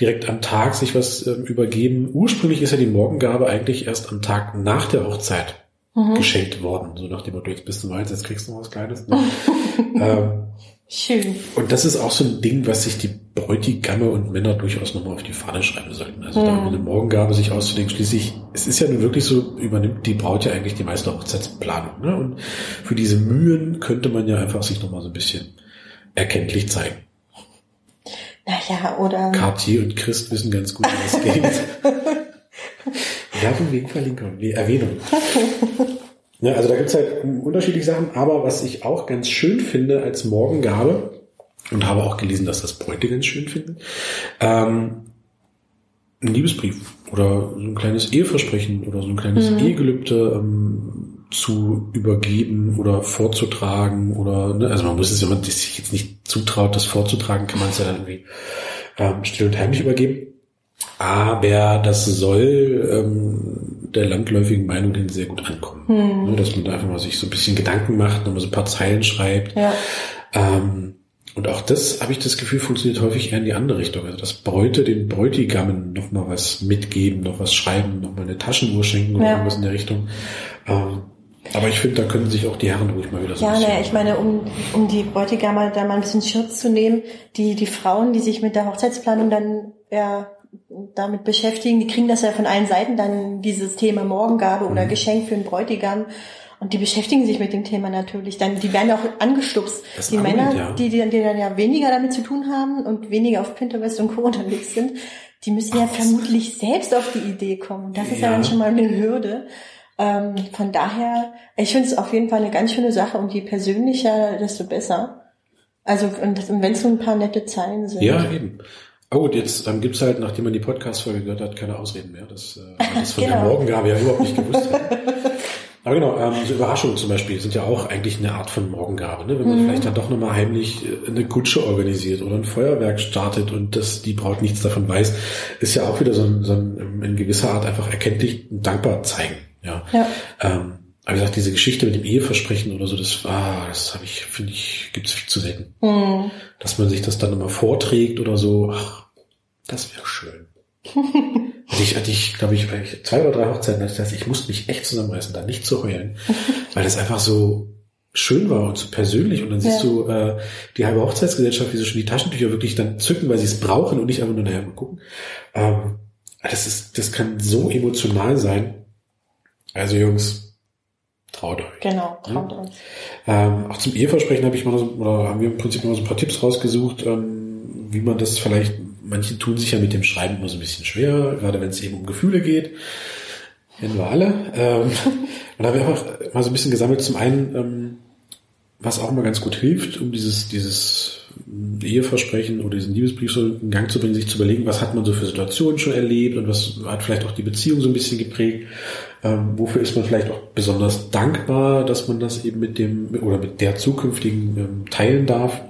direkt 0.00 0.30
am 0.30 0.40
Tag 0.40 0.74
sich 0.74 0.94
was 0.94 1.26
ähm, 1.26 1.44
übergeben. 1.44 2.08
Ursprünglich 2.14 2.62
ist 2.62 2.70
ja 2.70 2.78
die 2.78 2.86
Morgengabe 2.86 3.46
eigentlich 3.46 3.86
erst 3.86 4.10
am 4.10 4.22
Tag 4.22 4.54
nach 4.56 4.86
der 4.86 5.06
Hochzeit 5.06 5.61
mhm. 5.94 6.14
geschenkt 6.14 6.62
worden. 6.62 6.96
So 6.96 7.06
nach 7.06 7.22
dem 7.22 7.34
Motto, 7.34 7.50
jetzt 7.50 7.64
bist 7.64 7.82
du 7.84 7.88
meins, 7.88 8.10
jetzt 8.10 8.24
kriegst 8.24 8.48
du 8.48 8.52
noch 8.52 8.60
was 8.60 8.70
Kleines. 8.70 9.06
Ne? 9.06 9.18
ähm, 9.96 10.42
Schön. 10.94 11.36
Und 11.54 11.72
das 11.72 11.86
ist 11.86 11.96
auch 11.96 12.10
so 12.10 12.22
ein 12.22 12.42
Ding, 12.42 12.66
was 12.66 12.84
sich 12.84 12.98
die 12.98 13.08
Bräutigamme 13.34 14.10
und 14.10 14.30
Männer 14.30 14.52
durchaus 14.52 14.92
nochmal 14.92 15.14
auf 15.14 15.22
die 15.22 15.32
Fahne 15.32 15.62
schreiben 15.62 15.94
sollten. 15.94 16.22
Also 16.22 16.40
mhm. 16.42 16.44
da 16.44 16.66
eine 16.66 16.78
Morgengabe 16.78 17.32
sich 17.32 17.50
auszudenken. 17.50 17.96
Schließlich, 17.96 18.34
es 18.52 18.66
ist 18.66 18.78
ja 18.78 18.88
nun 18.88 19.00
wirklich 19.00 19.24
so, 19.24 19.56
übernimmt 19.56 20.04
die 20.04 20.12
Braut 20.12 20.44
ja 20.44 20.52
eigentlich 20.52 20.74
die 20.74 20.84
meiste 20.84 21.10
Hochzeitsplanung. 21.10 22.02
Ne? 22.02 22.14
Und 22.14 22.42
für 22.42 22.94
diese 22.94 23.16
Mühen 23.16 23.80
könnte 23.80 24.10
man 24.10 24.28
ja 24.28 24.36
einfach 24.36 24.62
sich 24.62 24.82
nochmal 24.82 25.00
so 25.00 25.08
ein 25.08 25.14
bisschen 25.14 25.54
erkenntlich 26.14 26.68
zeigen. 26.68 26.96
Naja, 28.44 28.98
oder. 28.98 29.32
Cartier 29.32 29.84
und 29.84 29.96
Christ 29.96 30.30
wissen 30.30 30.50
ganz 30.50 30.74
gut, 30.74 30.86
wie 30.86 31.06
es 31.06 31.22
geht. 31.34 32.94
Werbung 33.42 33.72
wegen 33.72 33.88
Verlinkung, 33.88 34.36
nee, 34.38 34.52
Erwähnung. 34.52 34.90
Ja, 36.40 36.52
also 36.56 36.68
da 36.68 36.76
gibt's 36.76 36.94
halt 36.94 37.24
unterschiedliche 37.24 37.86
Sachen, 37.86 38.10
aber 38.14 38.44
was 38.44 38.64
ich 38.64 38.84
auch 38.84 39.06
ganz 39.06 39.28
schön 39.28 39.60
finde 39.60 40.02
als 40.02 40.24
Morgengabe, 40.24 41.22
und 41.70 41.86
habe 41.86 42.02
auch 42.02 42.16
gelesen, 42.16 42.46
dass 42.46 42.62
das 42.62 42.74
Bräute 42.74 43.08
ganz 43.08 43.26
schön 43.26 43.48
finden, 43.48 43.76
ähm, 44.40 45.02
ein 46.20 46.34
Liebesbrief 46.34 46.94
oder 47.10 47.50
so 47.50 47.56
ein 47.56 47.74
kleines 47.74 48.12
Eheversprechen 48.12 48.84
oder 48.84 49.02
so 49.02 49.08
ein 49.08 49.16
kleines 49.16 49.50
mhm. 49.50 49.58
Ehegelübde 49.58 50.32
ähm, 50.36 51.24
zu 51.30 51.90
übergeben 51.94 52.78
oder 52.78 53.02
vorzutragen 53.02 54.14
oder 54.14 54.54
ne, 54.54 54.68
also 54.68 54.84
man 54.84 54.96
muss 54.96 55.10
es, 55.10 55.22
wenn 55.22 55.30
man 55.30 55.42
sich 55.42 55.78
jetzt 55.78 55.92
nicht 55.92 56.28
zutraut, 56.28 56.76
das 56.76 56.84
vorzutragen, 56.84 57.46
kann 57.46 57.58
man 57.58 57.70
es 57.70 57.78
ja 57.78 57.86
dann 57.86 57.96
irgendwie 57.96 58.24
ähm, 58.98 59.24
still 59.24 59.46
und 59.46 59.58
heimlich 59.58 59.80
übergeben. 59.80 60.31
Aber 60.98 61.80
das 61.84 62.04
soll 62.06 62.88
ähm, 62.90 63.90
der 63.94 64.06
landläufigen 64.06 64.66
Meinung 64.66 64.94
hin 64.94 65.08
sehr 65.08 65.26
gut 65.26 65.44
ankommen. 65.48 65.84
Hm. 65.86 66.30
Ne, 66.30 66.36
dass 66.36 66.54
man 66.54 66.64
da 66.64 66.72
einfach 66.72 66.88
mal 66.88 66.98
sich 66.98 67.18
so 67.18 67.26
ein 67.26 67.30
bisschen 67.30 67.56
Gedanken 67.56 67.96
macht, 67.96 68.24
nochmal 68.24 68.40
so 68.40 68.46
ein 68.46 68.52
paar 68.52 68.64
Zeilen 68.64 69.02
schreibt. 69.02 69.56
Ja. 69.56 69.72
Ähm, 70.32 70.94
und 71.34 71.48
auch 71.48 71.62
das, 71.62 72.02
habe 72.02 72.12
ich 72.12 72.18
das 72.18 72.36
Gefühl, 72.36 72.60
funktioniert 72.60 73.00
häufig 73.00 73.32
eher 73.32 73.38
in 73.38 73.46
die 73.46 73.54
andere 73.54 73.78
Richtung. 73.78 74.04
Also 74.04 74.18
das 74.18 74.34
Bräute 74.34 74.84
den 74.84 75.08
Bräutigammen 75.08 75.92
nochmal 75.94 76.24
was 76.28 76.60
mitgeben, 76.60 77.22
noch 77.22 77.40
was 77.40 77.54
schreiben, 77.54 78.00
nochmal 78.00 78.24
eine 78.24 78.36
Taschenuhr 78.36 78.84
schenken 78.84 79.16
oder 79.16 79.24
ja. 79.24 79.30
irgendwas 79.32 79.56
in 79.56 79.62
der 79.62 79.72
Richtung. 79.72 80.08
Ähm, 80.66 81.02
aber 81.54 81.68
ich 81.68 81.80
finde, 81.80 82.02
da 82.02 82.08
können 82.08 82.30
sich 82.30 82.46
auch 82.46 82.56
die 82.56 82.70
Herren 82.70 82.90
ruhig 82.90 83.10
mal 83.10 83.22
wieder 83.22 83.34
so 83.34 83.44
Ja, 83.44 83.52
naja, 83.52 83.80
ich 83.80 83.92
meine, 83.92 84.16
um, 84.16 84.42
um 84.74 84.88
die 84.88 85.02
Bräutigame 85.02 85.72
da 85.74 85.84
mal 85.84 85.94
ein 85.94 86.00
bisschen 86.02 86.22
Schutz 86.22 86.60
zu 86.60 86.70
nehmen, 86.70 87.02
die, 87.36 87.54
die 87.54 87.66
Frauen, 87.66 88.12
die 88.12 88.20
sich 88.20 88.42
mit 88.42 88.54
der 88.54 88.66
Hochzeitsplanung 88.66 89.28
dann 89.28 89.72
ja, 89.90 90.30
damit 90.94 91.24
beschäftigen, 91.24 91.80
die 91.80 91.86
kriegen 91.86 92.08
das 92.08 92.22
ja 92.22 92.32
von 92.32 92.46
allen 92.46 92.66
Seiten 92.66 92.96
dann 92.96 93.42
dieses 93.42 93.76
Thema 93.76 94.04
Morgengabe 94.04 94.66
oder 94.66 94.84
mhm. 94.84 94.88
Geschenk 94.88 95.28
für 95.28 95.34
einen 95.34 95.44
Bräutigam. 95.44 96.06
Und 96.60 96.72
die 96.72 96.78
beschäftigen 96.78 97.26
sich 97.26 97.40
mit 97.40 97.52
dem 97.52 97.64
Thema 97.64 97.90
natürlich. 97.90 98.38
Dann, 98.38 98.60
die 98.60 98.72
werden 98.72 98.92
auch 98.92 99.00
angestupst. 99.18 99.82
Das 99.96 100.10
die 100.10 100.18
Männer, 100.18 100.54
ja. 100.54 100.72
die, 100.72 100.90
die, 100.90 101.10
die 101.10 101.20
dann 101.20 101.36
ja 101.36 101.56
weniger 101.56 101.88
damit 101.88 102.12
zu 102.12 102.22
tun 102.22 102.46
haben 102.52 102.86
und 102.86 103.10
weniger 103.10 103.40
auf 103.40 103.56
Pinterest 103.56 103.98
und 103.98 104.14
Co. 104.14 104.20
unterwegs 104.20 104.72
sind, 104.72 104.92
die 105.44 105.50
müssen 105.50 105.72
Ach, 105.74 105.80
ja 105.80 105.86
vermutlich 105.88 106.58
selbst 106.58 106.94
auf 106.94 107.12
die 107.12 107.30
Idee 107.30 107.56
kommen. 107.56 107.92
Das 107.94 108.08
ist 108.08 108.20
ja, 108.20 108.28
ja 108.28 108.32
dann 108.32 108.44
schon 108.44 108.58
mal 108.58 108.68
eine 108.68 108.96
Hürde. 108.96 109.48
Ähm, 109.98 110.36
von 110.52 110.70
daher, 110.70 111.32
ich 111.56 111.72
finde 111.72 111.88
es 111.88 111.98
auf 111.98 112.12
jeden 112.12 112.28
Fall 112.28 112.42
eine 112.42 112.52
ganz 112.52 112.72
schöne 112.72 112.92
Sache 112.92 113.18
und 113.18 113.34
je 113.34 113.40
persönlicher, 113.40 114.36
desto 114.38 114.64
besser. 114.64 115.32
Also, 115.82 116.06
und, 116.06 116.48
und 116.48 116.62
wenn 116.62 116.72
es 116.72 116.82
so 116.82 116.88
ein 116.88 116.98
paar 116.98 117.16
nette 117.16 117.44
Zeilen 117.44 117.88
sind. 117.88 118.02
Ja, 118.02 118.30
eben. 118.30 118.58
Oh 119.14 119.18
gut, 119.18 119.34
jetzt 119.34 119.66
ähm, 119.68 119.82
gibt's 119.82 120.00
halt, 120.00 120.20
nachdem 120.20 120.44
man 120.44 120.54
die 120.54 120.58
Podcast-Folge 120.58 121.20
gehört 121.20 121.42
hat, 121.42 121.56
keine 121.56 121.78
Ausreden 121.78 122.12
mehr. 122.12 122.24
Das, 122.26 122.56
äh, 122.56 122.84
das 122.94 123.12
von 123.12 123.24
genau. 123.24 123.36
der 123.36 123.44
Morgengabe 123.44 123.88
ja 123.90 123.98
überhaupt 123.98 124.20
nicht 124.20 124.36
gewusst 124.36 124.72
hat. 124.72 124.80
Aber 125.84 125.96
genau, 125.96 126.16
ähm, 126.16 126.34
so 126.46 126.54
Überraschungen 126.54 126.96
zum 126.96 127.08
Beispiel 127.08 127.40
sind 127.40 127.54
ja 127.54 127.64
auch 127.64 127.86
eigentlich 127.86 128.18
eine 128.18 128.32
Art 128.32 128.50
von 128.50 128.70
Morgengabe. 128.70 129.26
Ne? 129.26 129.38
Wenn 129.38 129.48
man 129.48 129.58
mhm. 129.60 129.66
vielleicht 129.66 129.84
dann 129.84 129.94
doch 129.94 130.08
nochmal 130.08 130.34
heimlich 130.34 130.86
äh, 130.86 131.10
eine 131.10 131.26
Kutsche 131.26 131.66
organisiert 131.66 132.22
oder 132.22 132.36
ein 132.36 132.44
Feuerwerk 132.44 133.00
startet 133.00 133.50
und 133.50 133.76
dass 133.76 134.00
die 134.00 134.12
Braut 134.14 134.40
nichts 134.40 134.62
davon 134.62 134.88
weiß, 134.88 135.14
ist 135.60 135.74
ja 135.74 135.88
auch 135.88 136.00
wieder 136.00 136.14
so 136.14 136.22
ein, 136.22 136.44
so 136.44 136.52
ein 136.52 137.02
in 137.02 137.16
gewisser 137.16 137.50
Art 137.50 137.66
einfach 137.66 137.90
erkenntlich 137.90 138.46
dankbar 138.50 139.02
zeigen. 139.02 139.34
Ja. 139.62 139.84
ja. 139.92 140.06
Ähm, 140.40 140.78
aber 141.04 141.16
wie 141.16 141.20
gesagt, 141.20 141.36
diese 141.36 141.50
Geschichte 141.50 141.86
mit 141.86 141.96
dem 141.96 142.04
Eheversprechen 142.04 142.72
oder 142.76 142.86
so, 142.86 142.96
das 142.96 143.24
war, 143.24 143.66
das 143.66 143.94
habe 143.94 144.04
ich, 144.04 144.24
finde 144.24 144.52
ich, 144.52 144.90
gibt's 144.92 145.12
viel 145.12 145.28
zu 145.28 145.40
selten. 145.40 145.74
Mhm. 145.80 146.30
Dass 146.60 146.78
man 146.78 146.88
sich 146.88 147.02
das 147.02 147.18
dann 147.18 147.32
immer 147.32 147.48
vorträgt 147.48 148.20
oder 148.20 148.36
so, 148.36 148.70
ach, 148.72 149.01
das 149.66 149.94
wäre 149.94 150.06
schön. 150.06 150.46
ich, 151.78 151.96
hatte 151.96 152.10
ich, 152.10 152.38
glaube 152.38 152.54
ich, 152.54 152.66
zwei 153.04 153.22
oder 153.22 153.32
drei 153.32 153.50
Hochzeiten, 153.50 153.80
das 153.80 153.98
heißt, 153.98 154.12
ich 154.12 154.26
musste 154.26 154.48
mich 154.48 154.68
echt 154.68 154.84
zusammenreißen, 154.84 155.32
da 155.32 155.42
nicht 155.42 155.64
zu 155.64 155.82
heulen, 155.84 156.16
weil 156.74 156.84
das 156.84 156.98
einfach 156.98 157.20
so 157.20 157.68
schön 158.14 158.50
war 158.50 158.68
und 158.68 158.76
so 158.76 158.88
persönlich 158.90 159.42
und 159.42 159.50
dann 159.50 159.60
siehst 159.60 159.84
ja. 159.84 159.88
du 159.88 160.08
äh, 160.08 160.38
die 160.76 160.84
halbe 160.84 161.00
Hochzeitsgesellschaft, 161.00 161.72
wie 161.72 161.78
sie 161.78 161.86
schon 161.86 162.00
die 162.00 162.04
Taschentücher 162.04 162.50
wirklich 162.50 162.74
dann 162.74 162.98
zücken, 162.98 163.28
weil 163.28 163.38
sie 163.38 163.46
es 163.46 163.60
brauchen 163.60 164.00
und 164.00 164.06
nicht 164.06 164.20
einfach 164.20 164.34
nur 164.34 164.44
nachher 164.44 164.62
mal 164.62 164.74
gucken. 164.74 165.00
Ähm, 165.54 165.98
das 166.42 166.66
ist, 166.66 166.98
das 166.98 167.12
kann 167.12 167.40
so 167.40 167.70
emotional 167.70 168.36
sein. 168.36 168.84
Also 169.72 169.96
Jungs, 169.96 170.58
traut 171.30 171.60
euch. 171.60 171.80
Genau, 171.80 172.18
traut 172.22 172.52
ja? 172.52 172.60
euch. 172.60 172.70
Ähm, 173.26 173.70
auch 173.70 173.78
zum 173.78 173.94
Eheversprechen 173.94 174.44
habe 174.44 174.56
ich 174.56 174.64
mal 174.64 174.78
so, 174.78 174.86
oder 174.98 175.28
haben 175.28 175.40
wir 175.40 175.50
im 175.50 175.56
Prinzip 175.56 175.84
mal 175.84 175.94
so 175.94 176.02
ein 176.02 176.06
paar 176.06 176.16
Tipps 176.16 176.42
rausgesucht, 176.42 177.06
ähm, 177.06 177.88
wie 177.90 178.00
man 178.00 178.18
das 178.18 178.38
vielleicht 178.38 178.74
manche 179.12 179.38
tun 179.38 179.58
sich 179.58 179.70
ja 179.70 179.78
mit 179.78 179.92
dem 179.92 180.02
Schreiben 180.02 180.38
immer 180.38 180.48
so 180.48 180.56
ein 180.56 180.60
bisschen 180.60 180.84
schwer, 180.84 181.36
gerade 181.38 181.60
wenn 181.60 181.68
es 181.68 181.82
eben 181.82 181.94
um 181.94 182.06
Gefühle 182.06 182.40
geht. 182.40 182.70
Kennen 183.78 183.96
wir 183.96 184.06
alle. 184.06 184.34
Ähm, 184.54 184.82
und 185.58 185.64
da 185.64 185.66
habe 185.66 185.78
ich 185.78 185.84
einfach 185.84 186.04
mal 186.32 186.42
so 186.42 186.50
ein 186.50 186.52
bisschen 186.52 186.70
gesammelt. 186.70 187.02
Zum 187.02 187.16
einen, 187.16 187.54
ähm, 187.54 187.98
was 188.80 188.98
auch 188.98 189.12
immer 189.12 189.22
ganz 189.22 189.40
gut 189.40 189.54
hilft, 189.54 190.00
um 190.00 190.12
dieses, 190.12 190.48
dieses 190.48 191.20
Eheversprechen 191.82 192.60
oder 192.60 192.76
diesen 192.76 192.94
Liebesbrief 192.94 193.32
so 193.32 193.46
in 193.46 193.70
Gang 193.70 193.90
zu 193.90 194.00
bringen, 194.00 194.14
sich 194.14 194.28
zu 194.28 194.36
überlegen, 194.36 194.66
was 194.66 194.80
hat 194.80 194.94
man 194.94 195.04
so 195.04 195.12
für 195.12 195.26
Situationen 195.26 195.78
schon 195.78 195.92
erlebt 195.92 196.36
und 196.36 196.48
was 196.48 196.80
hat 196.84 197.02
vielleicht 197.02 197.24
auch 197.24 197.32
die 197.32 197.42
Beziehung 197.42 197.80
so 197.80 197.88
ein 197.88 197.92
bisschen 197.92 198.18
geprägt. 198.18 198.66
Ähm, 199.22 199.52
wofür 199.56 199.82
ist 199.82 199.94
man 199.94 200.04
vielleicht 200.04 200.30
auch 200.30 200.40
besonders 200.54 201.10
dankbar, 201.10 201.84
dass 201.84 202.08
man 202.08 202.18
das 202.18 202.44
eben 202.44 202.60
mit 202.60 202.78
dem 202.78 203.10
oder 203.20 203.38
mit 203.38 203.60
der 203.60 203.76
zukünftigen 203.76 204.56
ähm, 204.56 204.90
teilen 204.90 205.26
darf. 205.26 205.60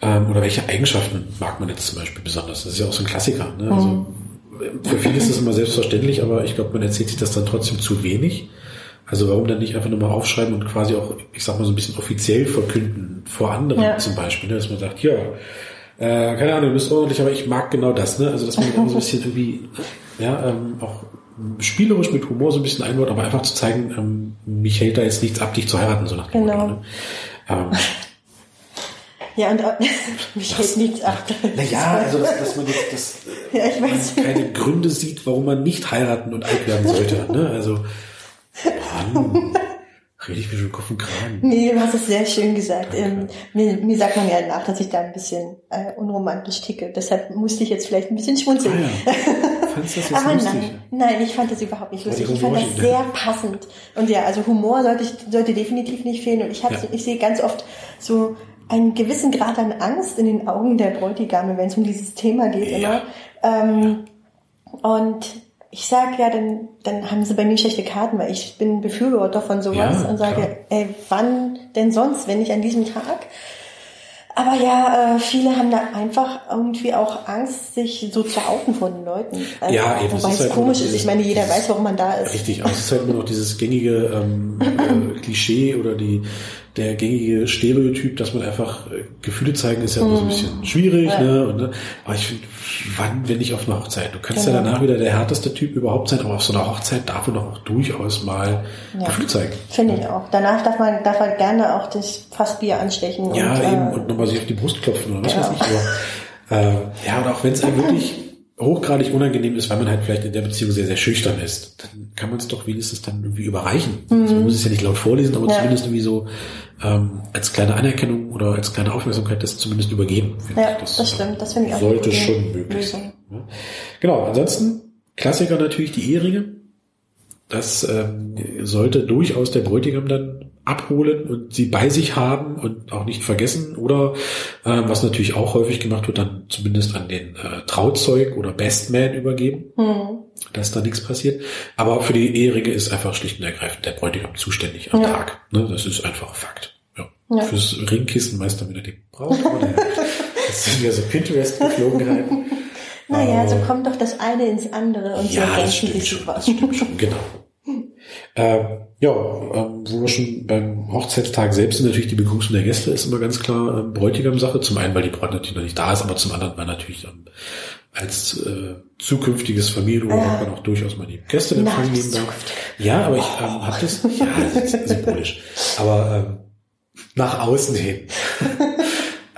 Ähm, 0.00 0.30
oder 0.30 0.42
welche 0.42 0.68
Eigenschaften 0.68 1.28
mag 1.40 1.60
man 1.60 1.68
jetzt 1.68 1.86
zum 1.86 1.98
Beispiel 1.98 2.22
besonders? 2.22 2.64
Das 2.64 2.72
ist 2.72 2.78
ja 2.78 2.86
auch 2.86 2.92
so 2.92 3.02
ein 3.02 3.06
Klassiker. 3.06 3.52
Ne? 3.58 3.70
Also. 3.72 4.06
Für 4.84 4.98
viele 4.98 5.16
ist 5.16 5.30
das 5.30 5.38
immer 5.38 5.52
selbstverständlich, 5.52 6.22
aber 6.22 6.44
ich 6.44 6.56
glaube, 6.56 6.72
man 6.72 6.82
erzählt 6.82 7.08
sich 7.08 7.18
das 7.18 7.32
dann 7.32 7.46
trotzdem 7.46 7.78
zu 7.78 8.02
wenig. 8.02 8.48
Also 9.06 9.28
warum 9.28 9.46
dann 9.46 9.58
nicht 9.58 9.74
einfach 9.74 9.88
nur 9.88 9.98
mal 9.98 10.10
aufschreiben 10.10 10.52
und 10.52 10.66
quasi 10.66 10.94
auch, 10.94 11.14
ich 11.32 11.42
sag 11.42 11.58
mal, 11.58 11.64
so 11.64 11.72
ein 11.72 11.74
bisschen 11.74 11.96
offiziell 11.96 12.44
verkünden 12.44 13.22
vor 13.24 13.52
anderen 13.52 13.82
ja. 13.82 13.98
zum 13.98 14.14
Beispiel, 14.14 14.48
ne? 14.48 14.56
dass 14.56 14.68
man 14.68 14.78
sagt, 14.78 15.02
ja, 15.02 15.12
äh, 15.98 16.36
keine 16.36 16.54
Ahnung, 16.54 16.70
du 16.70 16.74
bist 16.74 16.92
ordentlich, 16.92 17.20
aber 17.20 17.30
ich 17.30 17.46
mag 17.46 17.70
genau 17.70 17.92
das, 17.92 18.18
ne? 18.18 18.30
Also 18.30 18.46
dass 18.46 18.56
man 18.56 18.66
so 18.72 18.80
ein 18.80 18.94
bisschen 18.94 19.20
irgendwie, 19.20 19.68
ja, 20.18 20.48
ähm, 20.48 20.74
auch 20.80 21.04
spielerisch 21.58 22.12
mit 22.12 22.28
Humor 22.28 22.52
so 22.52 22.58
ein 22.58 22.62
bisschen 22.62 22.84
einbaut, 22.84 23.08
aber 23.08 23.24
einfach 23.24 23.42
zu 23.42 23.54
zeigen, 23.54 23.94
ähm, 23.96 24.36
mich 24.44 24.80
hält 24.80 24.98
da 24.98 25.02
jetzt 25.02 25.22
nichts 25.22 25.40
ab, 25.40 25.54
dich 25.54 25.68
zu 25.68 25.78
heiraten, 25.78 26.06
so 26.06 26.16
nach 26.16 26.30
dem 26.30 26.46
genau. 26.46 26.56
Motto, 26.56 26.72
ne? 26.74 26.80
ähm, 27.48 27.70
ja, 29.38 29.52
und 29.52 29.62
mich 30.34 30.58
hält 30.58 30.76
nichts 30.76 31.02
ab. 31.02 31.24
Naja, 31.54 32.02
also 32.04 32.18
dass, 32.18 32.38
dass 32.38 32.56
man 32.56 32.66
jetzt 32.66 32.92
das, 32.92 33.14
ja, 33.52 33.66
ich 33.66 33.80
weiß. 33.80 34.16
keine 34.16 34.52
Gründe 34.52 34.90
sieht, 34.90 35.24
warum 35.26 35.44
man 35.44 35.62
nicht 35.62 35.90
heiraten 35.92 36.34
und 36.34 36.44
alt 36.44 36.66
werden 36.66 36.86
sollte. 36.88 37.26
Ne? 37.28 37.50
Also, 37.50 37.84
Mann, 39.12 39.54
rede 40.28 40.40
ich 40.40 40.52
mir 40.52 40.58
schon 40.58 40.72
Kopf 40.72 40.90
und 40.90 40.98
Kragen. 40.98 41.38
Nee, 41.42 41.70
du 41.72 41.80
hast 41.80 41.94
es 41.94 42.06
sehr 42.06 42.26
schön 42.26 42.54
gesagt. 42.54 42.94
Ähm, 42.94 43.28
mir, 43.52 43.76
mir 43.76 43.96
sagt 43.96 44.16
man 44.16 44.28
ja 44.28 44.46
nach, 44.46 44.64
dass 44.64 44.80
ich 44.80 44.88
da 44.88 45.00
ein 45.00 45.12
bisschen 45.12 45.56
äh, 45.70 45.92
unromantisch 45.96 46.60
ticke. 46.60 46.92
Deshalb 46.94 47.34
musste 47.34 47.62
ich 47.62 47.70
jetzt 47.70 47.86
vielleicht 47.86 48.10
ein 48.10 48.16
bisschen 48.16 48.36
schmunzeln. 48.36 48.74
Ah, 48.74 49.10
ja. 49.10 49.12
Du 49.74 49.82
das 49.82 49.96
jetzt 49.96 50.12
Aber 50.12 50.34
lustig? 50.34 50.52
nein, 50.52 50.82
nein, 50.90 51.22
ich 51.22 51.34
fand 51.34 51.52
das 51.52 51.62
überhaupt 51.62 51.92
nicht 51.92 52.04
lustig. 52.04 52.28
Ich 52.28 52.40
fand 52.40 52.56
das 52.56 52.76
sehr 52.76 53.04
passend. 53.12 53.68
Und 53.94 54.10
ja, 54.10 54.24
also 54.24 54.44
Humor 54.46 54.82
sollte, 54.82 55.04
ich, 55.04 55.12
sollte 55.30 55.54
definitiv 55.54 56.04
nicht 56.04 56.24
fehlen. 56.24 56.42
Und 56.42 56.50
ich, 56.50 56.64
hab, 56.64 56.72
ja. 56.72 56.78
ich 56.90 57.04
sehe 57.04 57.18
ganz 57.18 57.40
oft 57.40 57.64
so 58.00 58.36
einen 58.68 58.94
gewissen 58.94 59.30
Grad 59.30 59.58
an 59.58 59.72
Angst 59.72 60.18
in 60.18 60.26
den 60.26 60.48
Augen 60.48 60.78
der 60.78 60.90
Bräutigame, 60.90 61.56
wenn 61.56 61.68
es 61.68 61.76
um 61.76 61.84
dieses 61.84 62.14
Thema 62.14 62.48
geht 62.48 62.70
immer. 62.70 63.02
Ähm, 63.42 64.04
und 64.82 65.26
ich 65.70 65.86
sage 65.86 66.16
ja, 66.18 66.30
dann, 66.30 66.68
dann 66.82 67.10
haben 67.10 67.24
sie 67.24 67.34
bei 67.34 67.44
mir 67.44 67.58
schlechte 67.58 67.84
Karten, 67.84 68.18
weil 68.18 68.30
ich 68.30 68.56
bin 68.58 68.80
Befürworter 68.80 69.42
von 69.42 69.62
sowas 69.62 70.02
ja, 70.02 70.08
und 70.08 70.16
sage, 70.16 70.58
ey, 70.70 70.88
wann 71.08 71.58
denn 71.74 71.92
sonst, 71.92 72.26
wenn 72.26 72.38
nicht 72.38 72.52
an 72.52 72.62
diesem 72.62 72.86
Tag? 72.86 73.26
Aber 74.34 74.54
ja, 74.54 75.16
äh, 75.16 75.18
viele 75.18 75.56
haben 75.56 75.72
da 75.72 75.80
einfach 75.94 76.42
irgendwie 76.48 76.94
auch 76.94 77.26
Angst, 77.26 77.74
sich 77.74 78.08
so 78.12 78.22
zu 78.22 78.38
outen 78.38 78.72
von 78.72 78.94
den 78.94 79.04
Leuten. 79.04 79.44
Also, 79.60 79.74
ja, 79.74 80.00
eben. 80.00 80.12
Wobei 80.12 80.32
es 80.32 80.40
halt 80.40 80.52
komisch 80.52 80.80
ist. 80.80 80.94
Ich 80.94 81.04
meine, 81.04 81.22
jeder 81.22 81.48
weiß, 81.48 81.68
warum 81.68 81.82
man 81.82 81.96
da 81.96 82.12
ist. 82.12 82.34
Richtig, 82.34 82.62
aber 82.62 82.70
es 82.70 82.78
ist 82.78 82.92
halt 82.92 83.06
nur 83.06 83.16
noch 83.16 83.24
dieses 83.24 83.58
gängige 83.58 84.12
ähm, 84.14 84.60
äh, 84.60 85.18
Klischee 85.22 85.74
oder 85.74 85.96
die 85.96 86.22
der 86.78 86.94
gängige 86.94 87.46
Stereotyp, 87.46 88.16
dass 88.16 88.32
man 88.32 88.42
einfach 88.44 88.86
äh, 88.90 89.04
Gefühle 89.20 89.52
zeigen, 89.52 89.82
ist 89.82 89.96
ja 89.96 90.02
immer 90.02 90.16
so 90.16 90.22
ein 90.22 90.28
bisschen 90.28 90.64
schwierig. 90.64 91.10
Ja. 91.10 91.20
Ne? 91.20 91.46
Und, 91.48 91.56
ne? 91.58 91.70
Aber 92.04 92.14
ich 92.14 92.26
finde, 92.26 92.44
wann, 92.96 93.28
wenn 93.28 93.38
nicht 93.38 93.52
auf 93.52 93.68
einer 93.68 93.80
Hochzeit? 93.80 94.14
Du 94.14 94.18
kannst 94.20 94.46
ja 94.46 94.52
Genau. 94.52 94.64
danach 94.64 94.80
wieder 94.82 94.96
der 94.96 95.12
härteste 95.18 95.52
Typ 95.52 95.74
überhaupt 95.76 96.08
sein, 96.08 96.20
aber 96.20 96.34
auf 96.36 96.42
so 96.42 96.52
einer 96.54 96.66
Hochzeit 96.66 97.08
darf 97.08 97.26
man 97.26 97.36
doch 97.36 97.52
auch 97.52 97.58
durchaus 97.58 98.22
mal 98.24 98.64
Ja. 98.98 99.06
Gefühle 99.06 99.26
zeigen. 99.28 99.52
Finde 99.68 99.94
ich 100.00 100.06
auch. 100.06 100.28
Danach 100.30 100.62
darf 100.62 100.78
man, 100.78 101.02
darf 101.04 101.20
man 101.20 101.36
gerne 101.36 101.74
auch 101.74 101.90
das 101.90 102.26
Fassbier 102.30 102.78
anstechen. 102.80 103.34
Ja, 103.34 103.52
und, 103.54 103.62
eben, 103.62 103.88
äh, 103.88 103.94
und 103.94 104.08
nochmal 104.08 104.26
sich 104.28 104.38
auf 104.38 104.46
die 104.46 104.54
Brust 104.54 104.80
klopfen 104.82 105.18
oder 105.18 105.26
was 105.26 105.36
weiß 105.36 105.50
ich. 105.56 105.62
Aber, 106.50 106.60
äh, 106.62 106.72
ja, 107.06 107.18
und 107.18 107.26
auch 107.32 107.44
wenn 107.44 107.52
es 107.52 107.62
einem 107.64 107.76
wirklich 107.76 108.14
hochgradig 108.60 109.12
unangenehm 109.14 109.56
ist, 109.56 109.70
weil 109.70 109.78
man 109.78 109.88
halt 109.88 110.00
vielleicht 110.04 110.24
in 110.24 110.32
der 110.32 110.42
Beziehung 110.42 110.72
sehr, 110.72 110.86
sehr 110.86 110.96
schüchtern 110.96 111.40
ist, 111.40 111.76
dann 111.82 112.12
kann 112.16 112.30
man 112.30 112.38
es 112.38 112.48
doch 112.48 112.66
wenigstens 112.66 113.02
dann 113.02 113.22
irgendwie 113.22 113.44
überreichen. 113.44 113.98
Also 114.10 114.34
man 114.34 114.44
muss 114.44 114.54
es 114.54 114.64
ja 114.64 114.70
nicht 114.70 114.82
laut 114.82 114.96
vorlesen, 114.98 115.34
aber 115.36 115.44
Mhm. 115.44 115.50
Ja. 115.50 115.56
zumindest 115.56 115.84
irgendwie 115.86 116.00
so 116.00 116.26
ähm, 116.82 117.10
als 117.32 117.52
kleine 117.52 117.74
Anerkennung 117.74 118.32
oder 118.32 118.52
als 118.54 118.72
kleine 118.72 118.92
Aufmerksamkeit 118.92 119.42
das 119.42 119.58
zumindest 119.58 119.92
übergeben. 119.92 120.36
Ja, 120.56 120.76
ich. 120.82 120.96
das 120.96 121.10
stimmt. 121.12 121.40
Das 121.40 121.52
finde 121.52 121.68
ich 121.68 121.74
auch 121.74 121.80
Sollte 121.80 122.12
schon 122.12 122.52
möglich 122.52 122.88
sein. 122.88 123.12
Ja. 123.30 123.46
Genau, 124.00 124.24
ansonsten 124.24 124.80
Klassiker 125.16 125.58
natürlich 125.58 125.92
die 125.92 126.12
Eheringe. 126.12 126.44
Das 127.48 127.82
ähm, 127.88 128.34
sollte 128.64 129.04
durchaus 129.04 129.50
der 129.50 129.60
Bräutigam 129.60 130.06
dann 130.06 130.37
abholen 130.68 131.24
und 131.24 131.54
sie 131.54 131.66
bei 131.66 131.88
sich 131.88 132.14
haben 132.16 132.56
und 132.56 132.92
auch 132.92 133.04
nicht 133.04 133.24
vergessen. 133.24 133.76
Oder 133.76 134.14
ähm, 134.64 134.84
was 134.86 135.02
natürlich 135.02 135.34
auch 135.34 135.54
häufig 135.54 135.80
gemacht 135.80 136.06
wird, 136.06 136.18
dann 136.18 136.44
zumindest 136.48 136.94
an 136.94 137.08
den 137.08 137.34
äh, 137.36 137.64
Trauzeug 137.66 138.36
oder 138.36 138.52
Bestman 138.52 139.14
übergeben, 139.14 139.72
Hm. 139.76 140.18
dass 140.52 140.70
da 140.72 140.80
nichts 140.80 141.02
passiert. 141.02 141.42
Aber 141.76 142.00
für 142.02 142.12
die 142.12 142.36
Eheringe 142.36 142.70
ist 142.70 142.92
einfach 142.92 143.14
schlicht 143.14 143.38
und 143.40 143.46
ergreifend 143.46 143.86
der 143.86 143.92
Bräutigam 143.92 144.34
zuständig 144.36 144.92
am 144.94 145.02
Ja. 145.02 145.08
Tag. 145.08 145.40
Ne? 145.50 145.66
Das 145.70 145.86
ist 145.86 146.04
einfach 146.04 146.34
Fakt. 146.34 146.78
Ja. 146.96 147.08
Ja. 147.30 147.42
Fürs 147.42 147.76
Ringkissen 147.90 148.38
meist 148.38 148.60
dann 148.60 148.68
wieder 148.70 148.82
die 148.82 148.94
Braut. 149.10 149.38
Das 150.48 150.64
sind 150.64 150.82
ja 150.82 150.90
so 150.92 151.02
Pinterest-Geflogenheiten. 151.02 152.46
Naja, 153.10 153.48
so 153.48 153.54
Aber- 153.56 153.64
kommt 153.66 153.86
doch 153.86 153.96
das 153.96 154.20
eine 154.20 154.46
ins 154.48 154.70
andere 154.70 155.16
und 155.16 155.28
so 155.30 155.34
ja, 155.40 155.46
das 155.56 155.82
ergänzen 155.82 155.92
sich 156.00 156.08
schon, 156.10 156.96
genau. 156.98 157.16
Ähm, 158.36 158.66
ja, 159.00 159.10
ähm, 159.10 159.84
wo 159.88 160.00
wir 160.00 160.08
schon 160.08 160.46
beim 160.46 160.92
Hochzeitstag 160.92 161.54
selbst 161.54 161.76
sind, 161.76 161.86
natürlich 161.86 162.08
die 162.08 162.16
Begrüßung 162.16 162.52
der 162.52 162.64
Gäste 162.64 162.90
ist 162.90 163.06
immer 163.06 163.20
ganz 163.20 163.38
klar 163.38 163.78
ähm, 163.78 163.92
Bräutigam-Sache. 163.92 164.60
Zum 164.60 164.76
einen, 164.78 164.94
weil 164.94 165.04
die 165.04 165.10
Braut 165.10 165.32
natürlich 165.32 165.54
noch 165.54 165.62
nicht 165.62 165.78
da 165.78 165.92
ist, 165.92 166.02
aber 166.02 166.16
zum 166.16 166.32
anderen, 166.32 166.56
weil 166.56 166.66
natürlich 166.66 167.04
ähm, 167.04 167.24
als 167.92 168.38
äh, 168.44 168.74
zukünftiges 168.98 169.70
Familienoberhaupt 169.70 170.42
man 170.42 170.54
auch 170.54 170.62
durchaus 170.62 170.96
mal 170.96 171.06
die 171.06 171.20
Gäste 171.28 171.54
in 171.54 171.66
Empfang 171.66 171.90
nehmen 171.92 172.10
darf. 172.10 172.34
Ja, 172.78 173.06
aber 173.06 173.18
ich 173.18 173.24
ähm, 173.40 173.66
habe 173.66 173.76
das, 173.80 174.02
ja, 174.18 174.26
das 174.54 174.74
ist 174.74 174.88
symbolisch, 174.88 175.40
aber 175.78 176.26
ähm, 176.26 176.38
nach 177.14 177.46
außen 177.46 177.76
hin. 177.76 178.00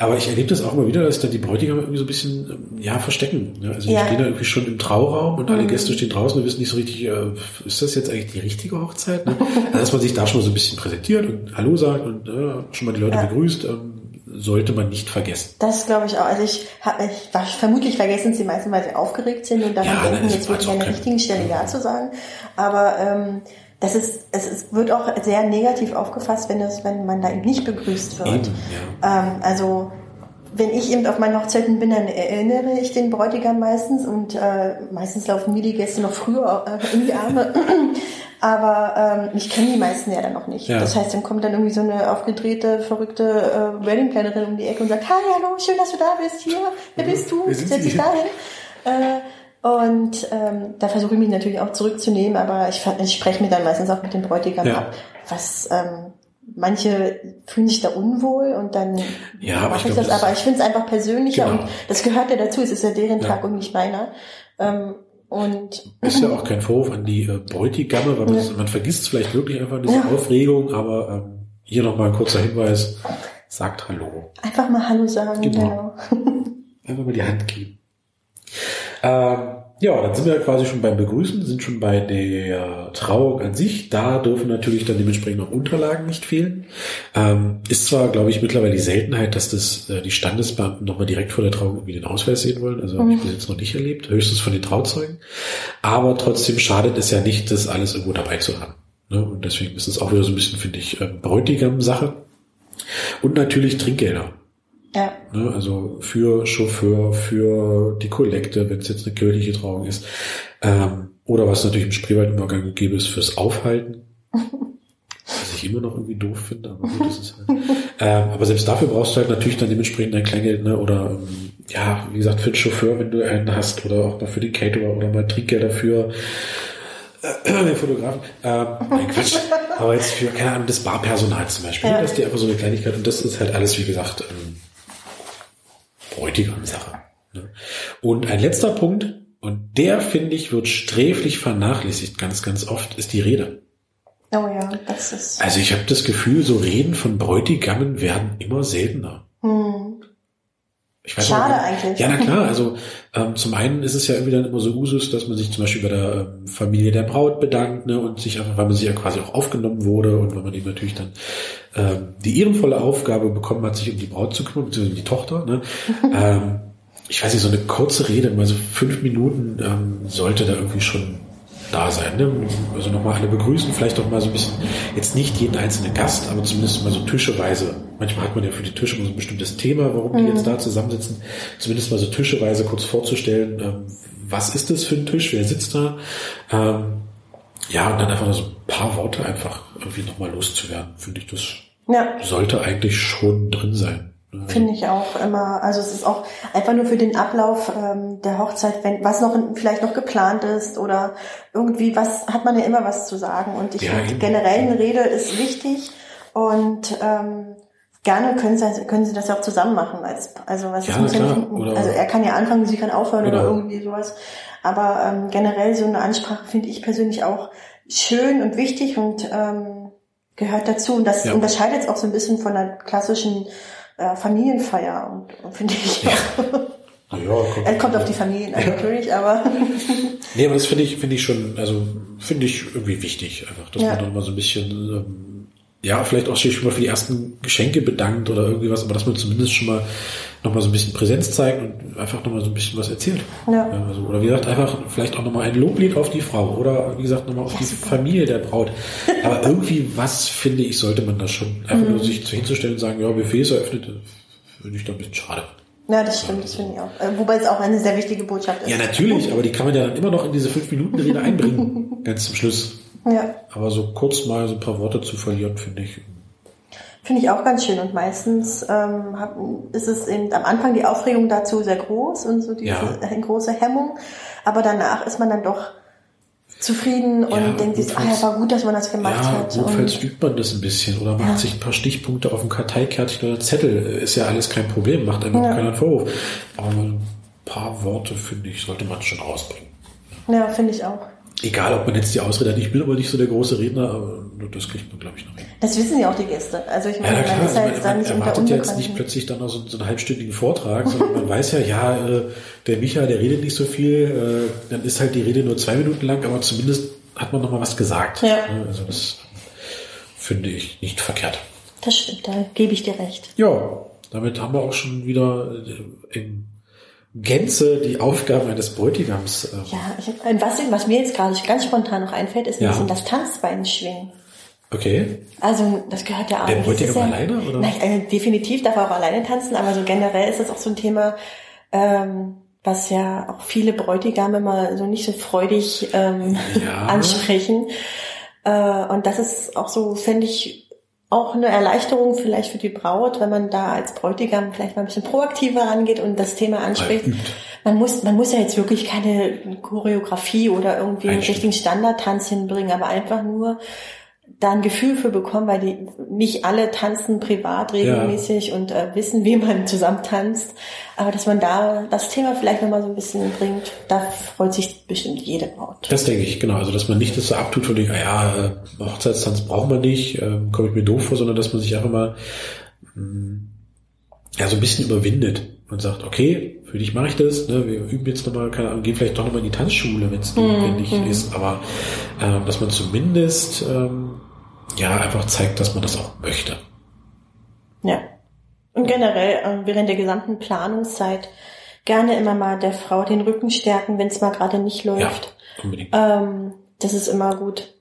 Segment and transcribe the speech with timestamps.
[0.01, 2.51] Aber ich erlebe das auch immer wieder, dass da die Bräutigam irgendwie so ein bisschen,
[2.51, 3.59] ähm, ja, verstecken.
[3.61, 3.73] Ne?
[3.75, 4.07] Also die Ja.
[4.07, 5.69] stehen da irgendwie schon im Trauraum und alle Mhm.
[5.69, 7.13] Gäste stehen draußen und wissen nicht so richtig, äh,
[7.67, 9.27] ist das jetzt eigentlich die richtige Hochzeit?
[9.27, 9.37] Ne?
[9.67, 12.27] Also, dass man sich da schon mal so ein bisschen präsentiert und Hallo sagt und
[12.29, 13.27] äh, schon mal die Leute Ja.
[13.27, 13.93] begrüßt, ähm,
[14.33, 15.51] sollte man nicht vergessen.
[15.59, 16.25] Das glaube ich auch.
[16.25, 19.93] Also ich, hab, ich war, vermutlich vergessen sie meistens, weil sie aufgeregt sind und daran
[20.05, 22.11] Ja, denken, jetzt würde ist ich an der richtigen Stelle Ja zu sagen.
[22.57, 23.41] Aber ähm,
[23.81, 27.41] das ist, es ist, wird auch sehr negativ aufgefasst, wenn es, wenn man da eben
[27.41, 28.29] nicht begrüßt wird.
[28.29, 28.55] Eben,
[29.03, 29.21] ja.
[29.21, 29.91] Ähm, also
[30.53, 34.81] wenn ich eben auf meinen Hochzeiten bin, dann erinnere ich den Bräutigam meistens und äh,
[34.91, 37.55] meistens laufen mir die Gäste noch früher äh, in die Arme.
[38.43, 40.67] Aber ähm, ich kenne die meisten ja dann noch nicht.
[40.67, 40.81] Ja.
[40.81, 43.25] Das heißt, dann kommt dann irgendwie so eine aufgedrehte, verrückte
[43.83, 46.41] äh, Weddingplanerin um die Ecke und sagt, hi, hallo, schön, dass du da bist.
[46.41, 46.59] Hier,
[46.97, 47.45] wer bist du?
[47.53, 48.27] Setz dich dahin.
[48.85, 49.21] Äh,
[49.63, 53.65] und ähm, da versuche ich mich natürlich auch zurückzunehmen, aber ich, ich spreche mir dann
[53.65, 54.79] meistens auch mit dem Bräutigam Ja.
[54.79, 54.95] ab,
[55.29, 56.13] was ähm,
[56.57, 58.99] manche fühlen sich da unwohl und dann
[59.39, 60.09] Ja, mache ich ich, glaub, das.
[60.09, 61.63] das- Aber ich finde es einfach persönlicher Genau.
[61.63, 62.63] und das gehört ja dazu.
[62.63, 63.29] Es ist ja deren Ja.
[63.29, 64.09] Tag und nicht meiner.
[64.59, 64.95] Ähm,
[65.29, 68.51] und Ist ja auch kein Vorwurf an die äh, Bräutigamme, weil man, Ja.
[68.57, 70.05] man vergisst vielleicht wirklich einfach diese Ja.
[70.13, 72.97] Aufregung, aber ähm, hier nochmal ein kurzer Hinweis,
[73.49, 74.33] sagt Hallo.
[74.43, 75.41] einfach mal Hallo sagen.
[75.43, 75.61] Genau.
[75.61, 75.95] Genau.
[76.89, 77.79] Einfach mal die Hand geben.
[79.03, 83.55] Ähm, ja, dann sind wir quasi schon beim Begrüßen, sind schon bei der Trauung an
[83.55, 83.89] sich.
[83.89, 86.67] Da dürfen natürlich dann dementsprechend auch Unterlagen nicht fehlen.
[87.15, 91.33] Ähm, ist zwar, glaube ich, mittlerweile die Seltenheit, dass das äh, die Standesbeamten nochmal direkt
[91.33, 92.83] vor der Trauung irgendwie den Ausweis sehen wollen.
[92.83, 95.17] Also habe ich bis jetzt noch nicht erlebt, höchstens von den Trauzeugen.
[95.81, 98.75] Aber trotzdem schadet es ja nicht, das alles irgendwo dabei zu haben.
[99.09, 99.25] Ne?
[99.25, 102.13] Und deswegen ist es auch wieder so ein bisschen, finde ich, ähm, Bräutigam-Sache.
[103.23, 104.35] Und natürlich Trinkgelder.
[104.95, 105.13] Ja.
[105.33, 110.05] Ne, also für Chauffeur, für die Kollekte, wenn es jetzt eine kirchliche Trauung ist.
[110.63, 114.03] Ähm, oder was natürlich im Spreewald immer gang gäbe ist, fürs Aufhalten.
[115.27, 117.61] Was ich immer noch irgendwie doof finde, aber gut, das ist halt.
[118.01, 120.77] ähm, aber selbst dafür brauchst du halt natürlich dann dementsprechend dein Kleingeld, ne?
[120.77, 124.27] Oder ähm, ja, wie gesagt, für den Chauffeur, wenn du einen hast, oder auch mal
[124.27, 126.11] für den Caterer oder mal Trinkgelder für
[127.23, 128.23] äh, den Fotografen.
[128.43, 129.37] Ähm, nein, Quatsch.
[129.79, 131.91] Aber jetzt für, keine Ahnung, das Barpersonal zum Beispiel.
[131.91, 132.01] Ja.
[132.01, 134.57] Das ist die einfach so eine Kleinigkeit und das ist halt alles, wie gesagt, ähm,
[136.11, 137.03] Bräutigam-Sache.
[138.01, 143.13] Und ein letzter Punkt, und der, finde ich, wird sträflich vernachlässigt ganz, ganz oft, ist
[143.13, 143.63] die Rede.
[144.33, 145.43] Oh ja, das ist.
[145.43, 149.30] Also ich habe das Gefühl, so Reden von Bräutigammen werden immer seltener.
[151.03, 151.99] Ich weiß Schade auch, eigentlich.
[151.99, 152.47] Ja, na klar.
[152.47, 152.77] Also
[153.15, 155.65] ähm, zum einen ist es ja irgendwie dann immer so Usus, dass man sich zum
[155.65, 158.87] Beispiel bei der ähm, Familie der Braut bedankt ne, und sich einfach, weil man sich
[158.87, 161.13] ja quasi auch aufgenommen wurde und weil man eben natürlich dann
[161.75, 165.09] ähm, die ehrenvolle Aufgabe bekommen hat, sich um die Braut zu kümmern, beziehungsweise um die
[165.09, 165.47] Tochter.
[165.47, 165.63] Ne?
[166.15, 166.61] ähm,
[167.09, 170.83] ich weiß nicht, so eine kurze Rede, mal so fünf Minuten ähm, sollte da irgendwie
[170.83, 171.19] schon
[171.73, 172.17] da sein.
[172.17, 172.31] Ne?
[172.75, 174.55] Also nochmal alle begrüßen, vielleicht auch mal so ein bisschen,
[174.97, 177.75] jetzt nicht jeden einzelnen Gast, aber zumindest mal so tischeweise.
[177.99, 180.59] Manchmal hat man ja für die Tische so ein bestimmtes Thema, warum die jetzt da
[180.59, 181.23] zusammensitzen.
[181.59, 183.85] Zumindest mal so tischeweise kurz vorzustellen, ähm,
[184.29, 185.99] was ist das für ein Tisch, wer sitzt da.
[186.51, 186.85] Ähm,
[187.71, 191.43] ja, und dann einfach so ein paar Worte einfach irgendwie nochmal loszuwerden, finde ich, das
[191.89, 192.15] Ja.
[192.23, 194.10] sollte eigentlich schon drin sein.
[194.47, 195.61] Finde ich auch immer.
[195.63, 199.37] Also es ist auch einfach nur für den Ablauf ähm, der Hochzeit, wenn was noch
[199.55, 201.15] vielleicht noch geplant ist oder
[201.53, 203.57] irgendwie was hat man ja immer was zu sagen.
[203.57, 205.91] Und ich Ja, finde generell eine Rede ist wichtig
[206.33, 207.57] Und ähm,
[208.05, 210.05] gerne können sie, können sie das ja auch zusammen machen.
[210.05, 212.91] Als, also was Ja, muss ja nicht, Oder- also er kann ja anfangen, sie kann
[212.93, 213.51] aufhören oder Genau.
[213.57, 214.15] irgendwie sowas.
[214.63, 217.51] Aber ähm, generell so eine Ansprache finde ich persönlich auch
[217.89, 219.91] schön und wichtig und ähm,
[220.37, 220.95] gehört dazu.
[220.95, 221.33] Und das Ja.
[221.35, 223.47] unterscheidet es auch so ein bisschen von einer klassischen
[224.01, 226.61] äh, Familienfeier und, und finde ich auch.
[227.13, 229.45] Naja, kommt, Er kommt auf die Familien an, natürlich, aber
[230.37, 231.83] Nee, aber das finde ich, finde ich schon, also
[232.21, 233.91] finde ich irgendwie wichtig, einfach, dass Ja.
[233.91, 235.47] man dann mal so ein bisschen, ähm,
[235.83, 238.95] ja, vielleicht auch sich schon mal für die ersten Geschenke bedankt oder irgendwie was, aber
[238.95, 239.83] dass man zumindest schon mal
[240.43, 242.89] noch mal so ein bisschen Präsenz zeigt und einfach noch mal so ein bisschen was
[242.89, 243.21] erzählt.
[243.51, 243.69] Ja.
[243.89, 246.97] also, oder wie gesagt, einfach vielleicht auch noch mal ein Loblied auf die Frau oder
[246.97, 248.71] wie gesagt noch mal auf die Familie der Braut.
[249.23, 251.49] Aber irgendwie was, finde ich, sollte man da schon.
[251.69, 251.97] Einfach Mhm.
[251.97, 253.85] nur sich zu hinzustellen und sagen, ja, Buffet ist eröffnet,
[254.63, 255.43] finde ich da ein bisschen schade.
[255.89, 256.91] ja, das stimmt, das finde ich auch.
[257.01, 258.71] Äh, Wobei es auch eine sehr wichtige Botschaft ist.
[258.71, 261.21] Ja, natürlich, aber die kann man ja dann immer noch in diese fünf Minuten Rede
[261.21, 262.79] einbringen, ganz zum Schluss.
[263.05, 265.99] Ja, Aber so kurz mal so ein paar Worte zu verlieren, finde ich.
[267.11, 267.81] Finde ich auch ganz schön.
[267.81, 269.37] Und meistens ähm, hab,
[269.73, 272.99] ist es eben am Anfang die Aufregung dazu sehr groß und so diese Ja.
[273.01, 273.99] äh, große Hemmung.
[274.45, 275.73] Aber danach ist man dann doch
[276.61, 279.57] zufrieden und Ja, denkt sich, ah ja, war gut, dass man das gemacht Ja, hat.
[279.57, 281.37] notfalls übt man das ein bisschen oder macht Ja.
[281.37, 283.77] sich ein paar Stichpunkte auf ein Karteikärtchen oder Zettel.
[284.03, 285.51] Ist ja alles kein Problem, macht einem Ja.
[285.51, 286.13] keiner einen Vorwurf.
[286.57, 287.01] Aber ein
[287.45, 289.67] paar Worte, finde ich, sollte man schon rausbringen.
[290.29, 291.01] ja, finde ich auch.
[291.43, 293.91] Egal, ob man jetzt die Ausrede hat, ich bin aber nicht so der große Redner,
[293.91, 295.47] aber das kriegt man, glaube ich, noch hin.
[295.61, 296.67] Das wissen ja auch die Gäste.
[296.69, 298.95] Also ich Ja, meine, man klar, ist ja jetzt man, man erwartet ja jetzt nicht
[298.95, 302.23] plötzlich dann noch so, so einen halbstündigen Vortrag, sondern man weiß ja, ja, äh,
[302.67, 305.77] der Micha, der redet nicht so viel, äh, dann ist halt die Rede nur zwei
[305.77, 308.23] Minuten lang, aber zumindest hat man noch mal was gesagt.
[308.23, 308.39] Ja.
[308.67, 309.19] Also das
[310.17, 311.39] finde ich nicht verkehrt.
[311.83, 313.31] Das stimmt, da gebe ich dir recht.
[313.37, 315.53] Ja, damit haben wir auch schon wieder
[316.13, 316.47] äh, in
[317.15, 319.45] Gänze die Aufgaben eines Bräutigams.
[319.47, 322.65] Äh, Ja, ich, ein was, was mir jetzt gerade ganz spontan noch einfällt, ist ein
[322.65, 322.71] Ja.
[322.71, 324.13] bisschen das Tanzbein schwingen.
[324.73, 325.19] Okay.
[325.41, 326.47] Also das gehört ja auch.
[326.47, 327.59] Der ist ja, alleine, oder?
[327.59, 330.71] Nein, äh, definitiv darf er auch alleine tanzen, aber so generell ist das auch so
[330.71, 331.17] ein Thema,
[331.73, 336.87] ähm, was ja auch viele Bräutigame immer so nicht so freudig ähm, Ja.
[336.87, 337.67] ansprechen.
[338.45, 340.71] Äh, und das ist auch so, fände ich,
[341.13, 344.87] auch eine Erleichterung vielleicht für die Braut, wenn man da als Bräutigam vielleicht mal ein
[344.87, 347.05] bisschen proaktiver rangeht und das Thema anspricht.
[347.65, 352.71] Man muss, man muss ja jetzt wirklich keine Choreografie oder irgendwie einen richtigen Standardtanz hinbringen,
[352.71, 353.59] aber einfach nur
[354.39, 355.77] da ein Gefühl für bekommen, weil die
[356.09, 360.55] nicht alle tanzen privat regelmäßig und äh, wissen, wie man zusammen tanzt.
[360.97, 364.87] Aber dass man da das Thema vielleicht nochmal so ein bisschen bringt, da freut sich
[364.87, 365.91] bestimmt jede Braut.
[365.91, 366.55] Das denke ich, genau.
[366.55, 369.81] Also, dass man nicht das so abtut von dem, ah ja, äh, Hochzeitstanz braucht man
[369.81, 372.15] nicht, ähm, komme ich mir doof vor, sondern dass man sich einfach mal
[372.95, 373.41] mh,
[374.39, 377.81] ja, so ein bisschen überwindet und sagt, okay, für dich mache ich das, ne, wir
[377.81, 380.93] üben jetzt nochmal, keine Ahnung, gehen vielleicht doch nochmal in die Tanzschule, wenn es notwendig
[381.09, 381.61] ist, aber
[382.21, 384.10] ähm, dass man zumindest ähm,
[384.77, 386.57] ja einfach zeigt, dass man das auch möchte.
[387.83, 388.01] Ja.
[388.73, 391.29] Und generell äh, während der gesamten Planungszeit
[391.85, 395.35] gerne immer mal der Frau den Rücken stärken, wenn es mal gerade nicht Ja, läuft.
[395.63, 395.91] unbedingt.
[395.93, 397.75] Ähm, das ist immer gut.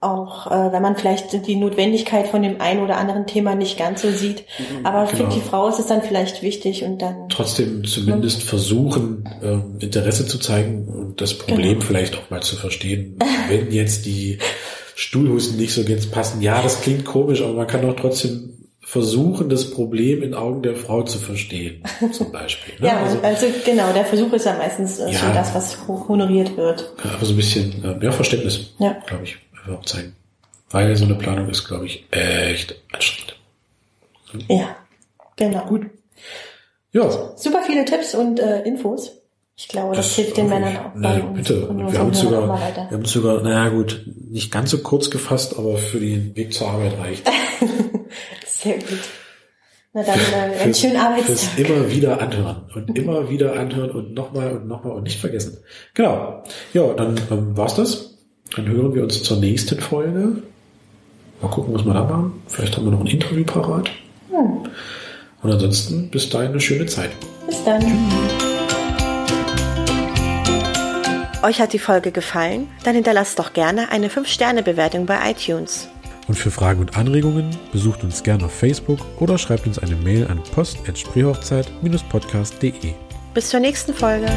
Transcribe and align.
Auch 0.00 0.50
äh, 0.50 0.70
wenn 0.72 0.82
man 0.82 0.96
vielleicht 0.96 1.46
die 1.46 1.56
Notwendigkeit 1.56 2.28
von 2.28 2.42
dem 2.42 2.60
einen 2.60 2.82
oder 2.82 2.98
anderen 2.98 3.26
Thema 3.26 3.54
nicht 3.54 3.78
ganz 3.78 4.02
so 4.02 4.10
sieht. 4.10 4.44
Aber 4.82 5.06
für 5.06 5.16
Genau. 5.16 5.30
die 5.30 5.40
Frau 5.40 5.66
ist 5.68 5.78
es 5.78 5.86
dann 5.86 6.02
vielleicht 6.02 6.42
wichtig 6.42 6.84
und 6.84 7.00
dann. 7.00 7.28
trotzdem 7.30 7.84
zumindest 7.84 8.42
versuchen, 8.42 9.26
ähm, 9.42 9.78
Interesse 9.80 10.26
zu 10.26 10.38
zeigen 10.38 10.86
und 10.88 11.20
das 11.22 11.36
Problem 11.38 11.74
Genau. 11.78 11.84
vielleicht 11.86 12.16
auch 12.16 12.28
mal 12.30 12.42
zu 12.42 12.56
verstehen. 12.56 13.18
Wenn 13.48 13.70
jetzt 13.72 14.04
die 14.04 14.38
Stuhlhusten 14.94 15.56
nicht 15.58 15.74
so 15.74 15.84
ganz 15.84 16.06
passen, 16.06 16.40
ja, 16.42 16.62
das 16.62 16.80
klingt 16.80 17.04
komisch, 17.04 17.42
aber 17.42 17.52
man 17.54 17.66
kann 17.66 17.82
doch 17.82 17.96
trotzdem 17.96 18.50
versuchen, 18.80 19.48
das 19.48 19.70
Problem 19.70 20.22
in 20.22 20.34
Augen 20.34 20.62
der 20.62 20.76
Frau 20.76 21.02
zu 21.02 21.18
verstehen, 21.18 21.82
zum 22.12 22.30
Beispiel. 22.30 22.74
Ne? 22.80 22.86
Ja, 22.88 23.02
also 23.02 23.18
also, 23.22 23.46
genau, 23.64 23.92
der 23.92 24.04
Versuch 24.04 24.32
ist 24.34 24.44
ja 24.46 24.56
meistens 24.56 24.98
äh, 25.00 25.10
Ja. 25.10 25.18
so 25.18 25.26
das, 25.34 25.54
was 25.54 25.78
honoriert 25.88 26.56
wird. 26.56 26.92
einfach 27.02 27.24
so 27.24 27.32
ein 27.32 27.36
bisschen 27.36 27.82
äh, 27.84 27.94
mehr 27.96 28.12
Verständnis, 28.12 28.74
Ja. 28.78 28.96
glaube 29.06 29.24
ich, 29.24 29.36
auch 29.72 29.84
zeigen. 29.84 30.14
Weil 30.70 30.94
so 30.96 31.04
eine 31.04 31.14
Planung 31.14 31.48
ist, 31.48 31.66
glaube 31.66 31.86
ich, 31.86 32.04
echt 32.10 32.74
anstrengend. 32.92 33.36
Ja, 34.48 34.76
genau. 35.36 35.64
Gut. 35.66 35.86
Ja, 36.92 37.32
Super 37.36 37.62
viele 37.66 37.84
Tipps 37.84 38.14
und 38.14 38.38
äh, 38.40 38.62
Infos. 38.62 39.12
Ich 39.56 39.68
glaube, 39.68 39.94
das, 39.94 40.16
hilft 40.16 40.36
den 40.36 40.48
Männern 40.48 40.76
auch. 40.76 40.94
Uns 40.94 41.36
bitte. 41.48 41.66
und 41.66 41.92
wir 41.92 41.98
haben 41.98 42.08
uns 42.08 42.20
sogar, 42.20 42.48
wir 42.48 42.90
haben 42.90 43.04
sogar, 43.04 43.40
naja 43.42 43.68
gut, 43.68 44.04
nicht 44.30 44.50
ganz 44.50 44.70
so 44.70 44.78
kurz 44.78 45.10
gefasst, 45.10 45.56
aber 45.56 45.76
für 45.76 46.00
den 46.00 46.34
Weg 46.34 46.52
zur 46.52 46.68
Arbeit 46.70 46.98
reicht. 46.98 47.30
Sehr 48.46 48.78
gut. 48.78 48.98
Na 49.92 50.02
dann 50.02 50.18
äh, 50.18 50.58
einen 50.58 50.74
schönen 50.74 50.96
Arbeitstag. 50.96 51.56
immer 51.56 51.88
wieder 51.88 52.20
anhören 52.20 52.62
und 52.74 52.98
immer 52.98 53.30
wieder 53.30 53.52
anhören 53.52 53.92
und 53.92 54.12
nochmal 54.12 54.56
und 54.56 54.66
nochmal 54.66 54.94
und 54.94 55.04
nicht 55.04 55.20
vergessen. 55.20 55.58
Genau. 55.94 56.42
Ja, 56.72 56.92
dann 56.94 57.20
ähm, 57.30 57.56
war's 57.56 57.76
das. 57.76 58.16
Dann 58.56 58.66
hören 58.68 58.92
wir 58.92 59.04
uns 59.04 59.22
zur 59.22 59.38
nächsten 59.38 59.80
Folge. 59.80 60.42
Mal 61.40 61.48
gucken, 61.48 61.74
was 61.74 61.84
wir 61.84 61.94
da 61.94 62.02
machen. 62.02 62.42
Vielleicht 62.48 62.76
haben 62.76 62.86
wir 62.86 62.90
noch 62.90 63.00
ein 63.00 63.06
Interview 63.06 63.44
parat. 63.44 63.88
Hm. 64.30 64.68
Und 65.42 65.50
ansonsten 65.52 66.10
bis 66.10 66.28
dahin 66.28 66.50
eine 66.50 66.60
schöne 66.60 66.86
Zeit. 66.86 67.10
Bis 67.46 67.62
dann. 67.62 67.82
Euch 71.44 71.60
hat 71.60 71.72
die 71.74 71.78
Folge 71.78 72.10
gefallen? 72.10 72.68
Dann 72.84 72.94
hinterlasst 72.94 73.38
doch 73.38 73.52
gerne 73.52 73.90
eine 73.90 74.08
5-Sterne-Bewertung 74.08 75.04
bei 75.04 75.30
iTunes. 75.30 75.90
Und 76.26 76.36
für 76.36 76.50
Fragen 76.50 76.80
und 76.80 76.96
Anregungen 76.96 77.54
besucht 77.70 78.02
uns 78.02 78.22
gerne 78.22 78.46
auf 78.46 78.54
Facebook 78.54 79.00
oder 79.20 79.36
schreibt 79.36 79.66
uns 79.66 79.78
eine 79.78 79.94
Mail 79.94 80.26
an 80.26 80.42
post.spreehochzeit-podcast.de. 80.54 82.94
Bis 83.34 83.50
zur 83.50 83.60
nächsten 83.60 83.92
Folge. 83.92 84.28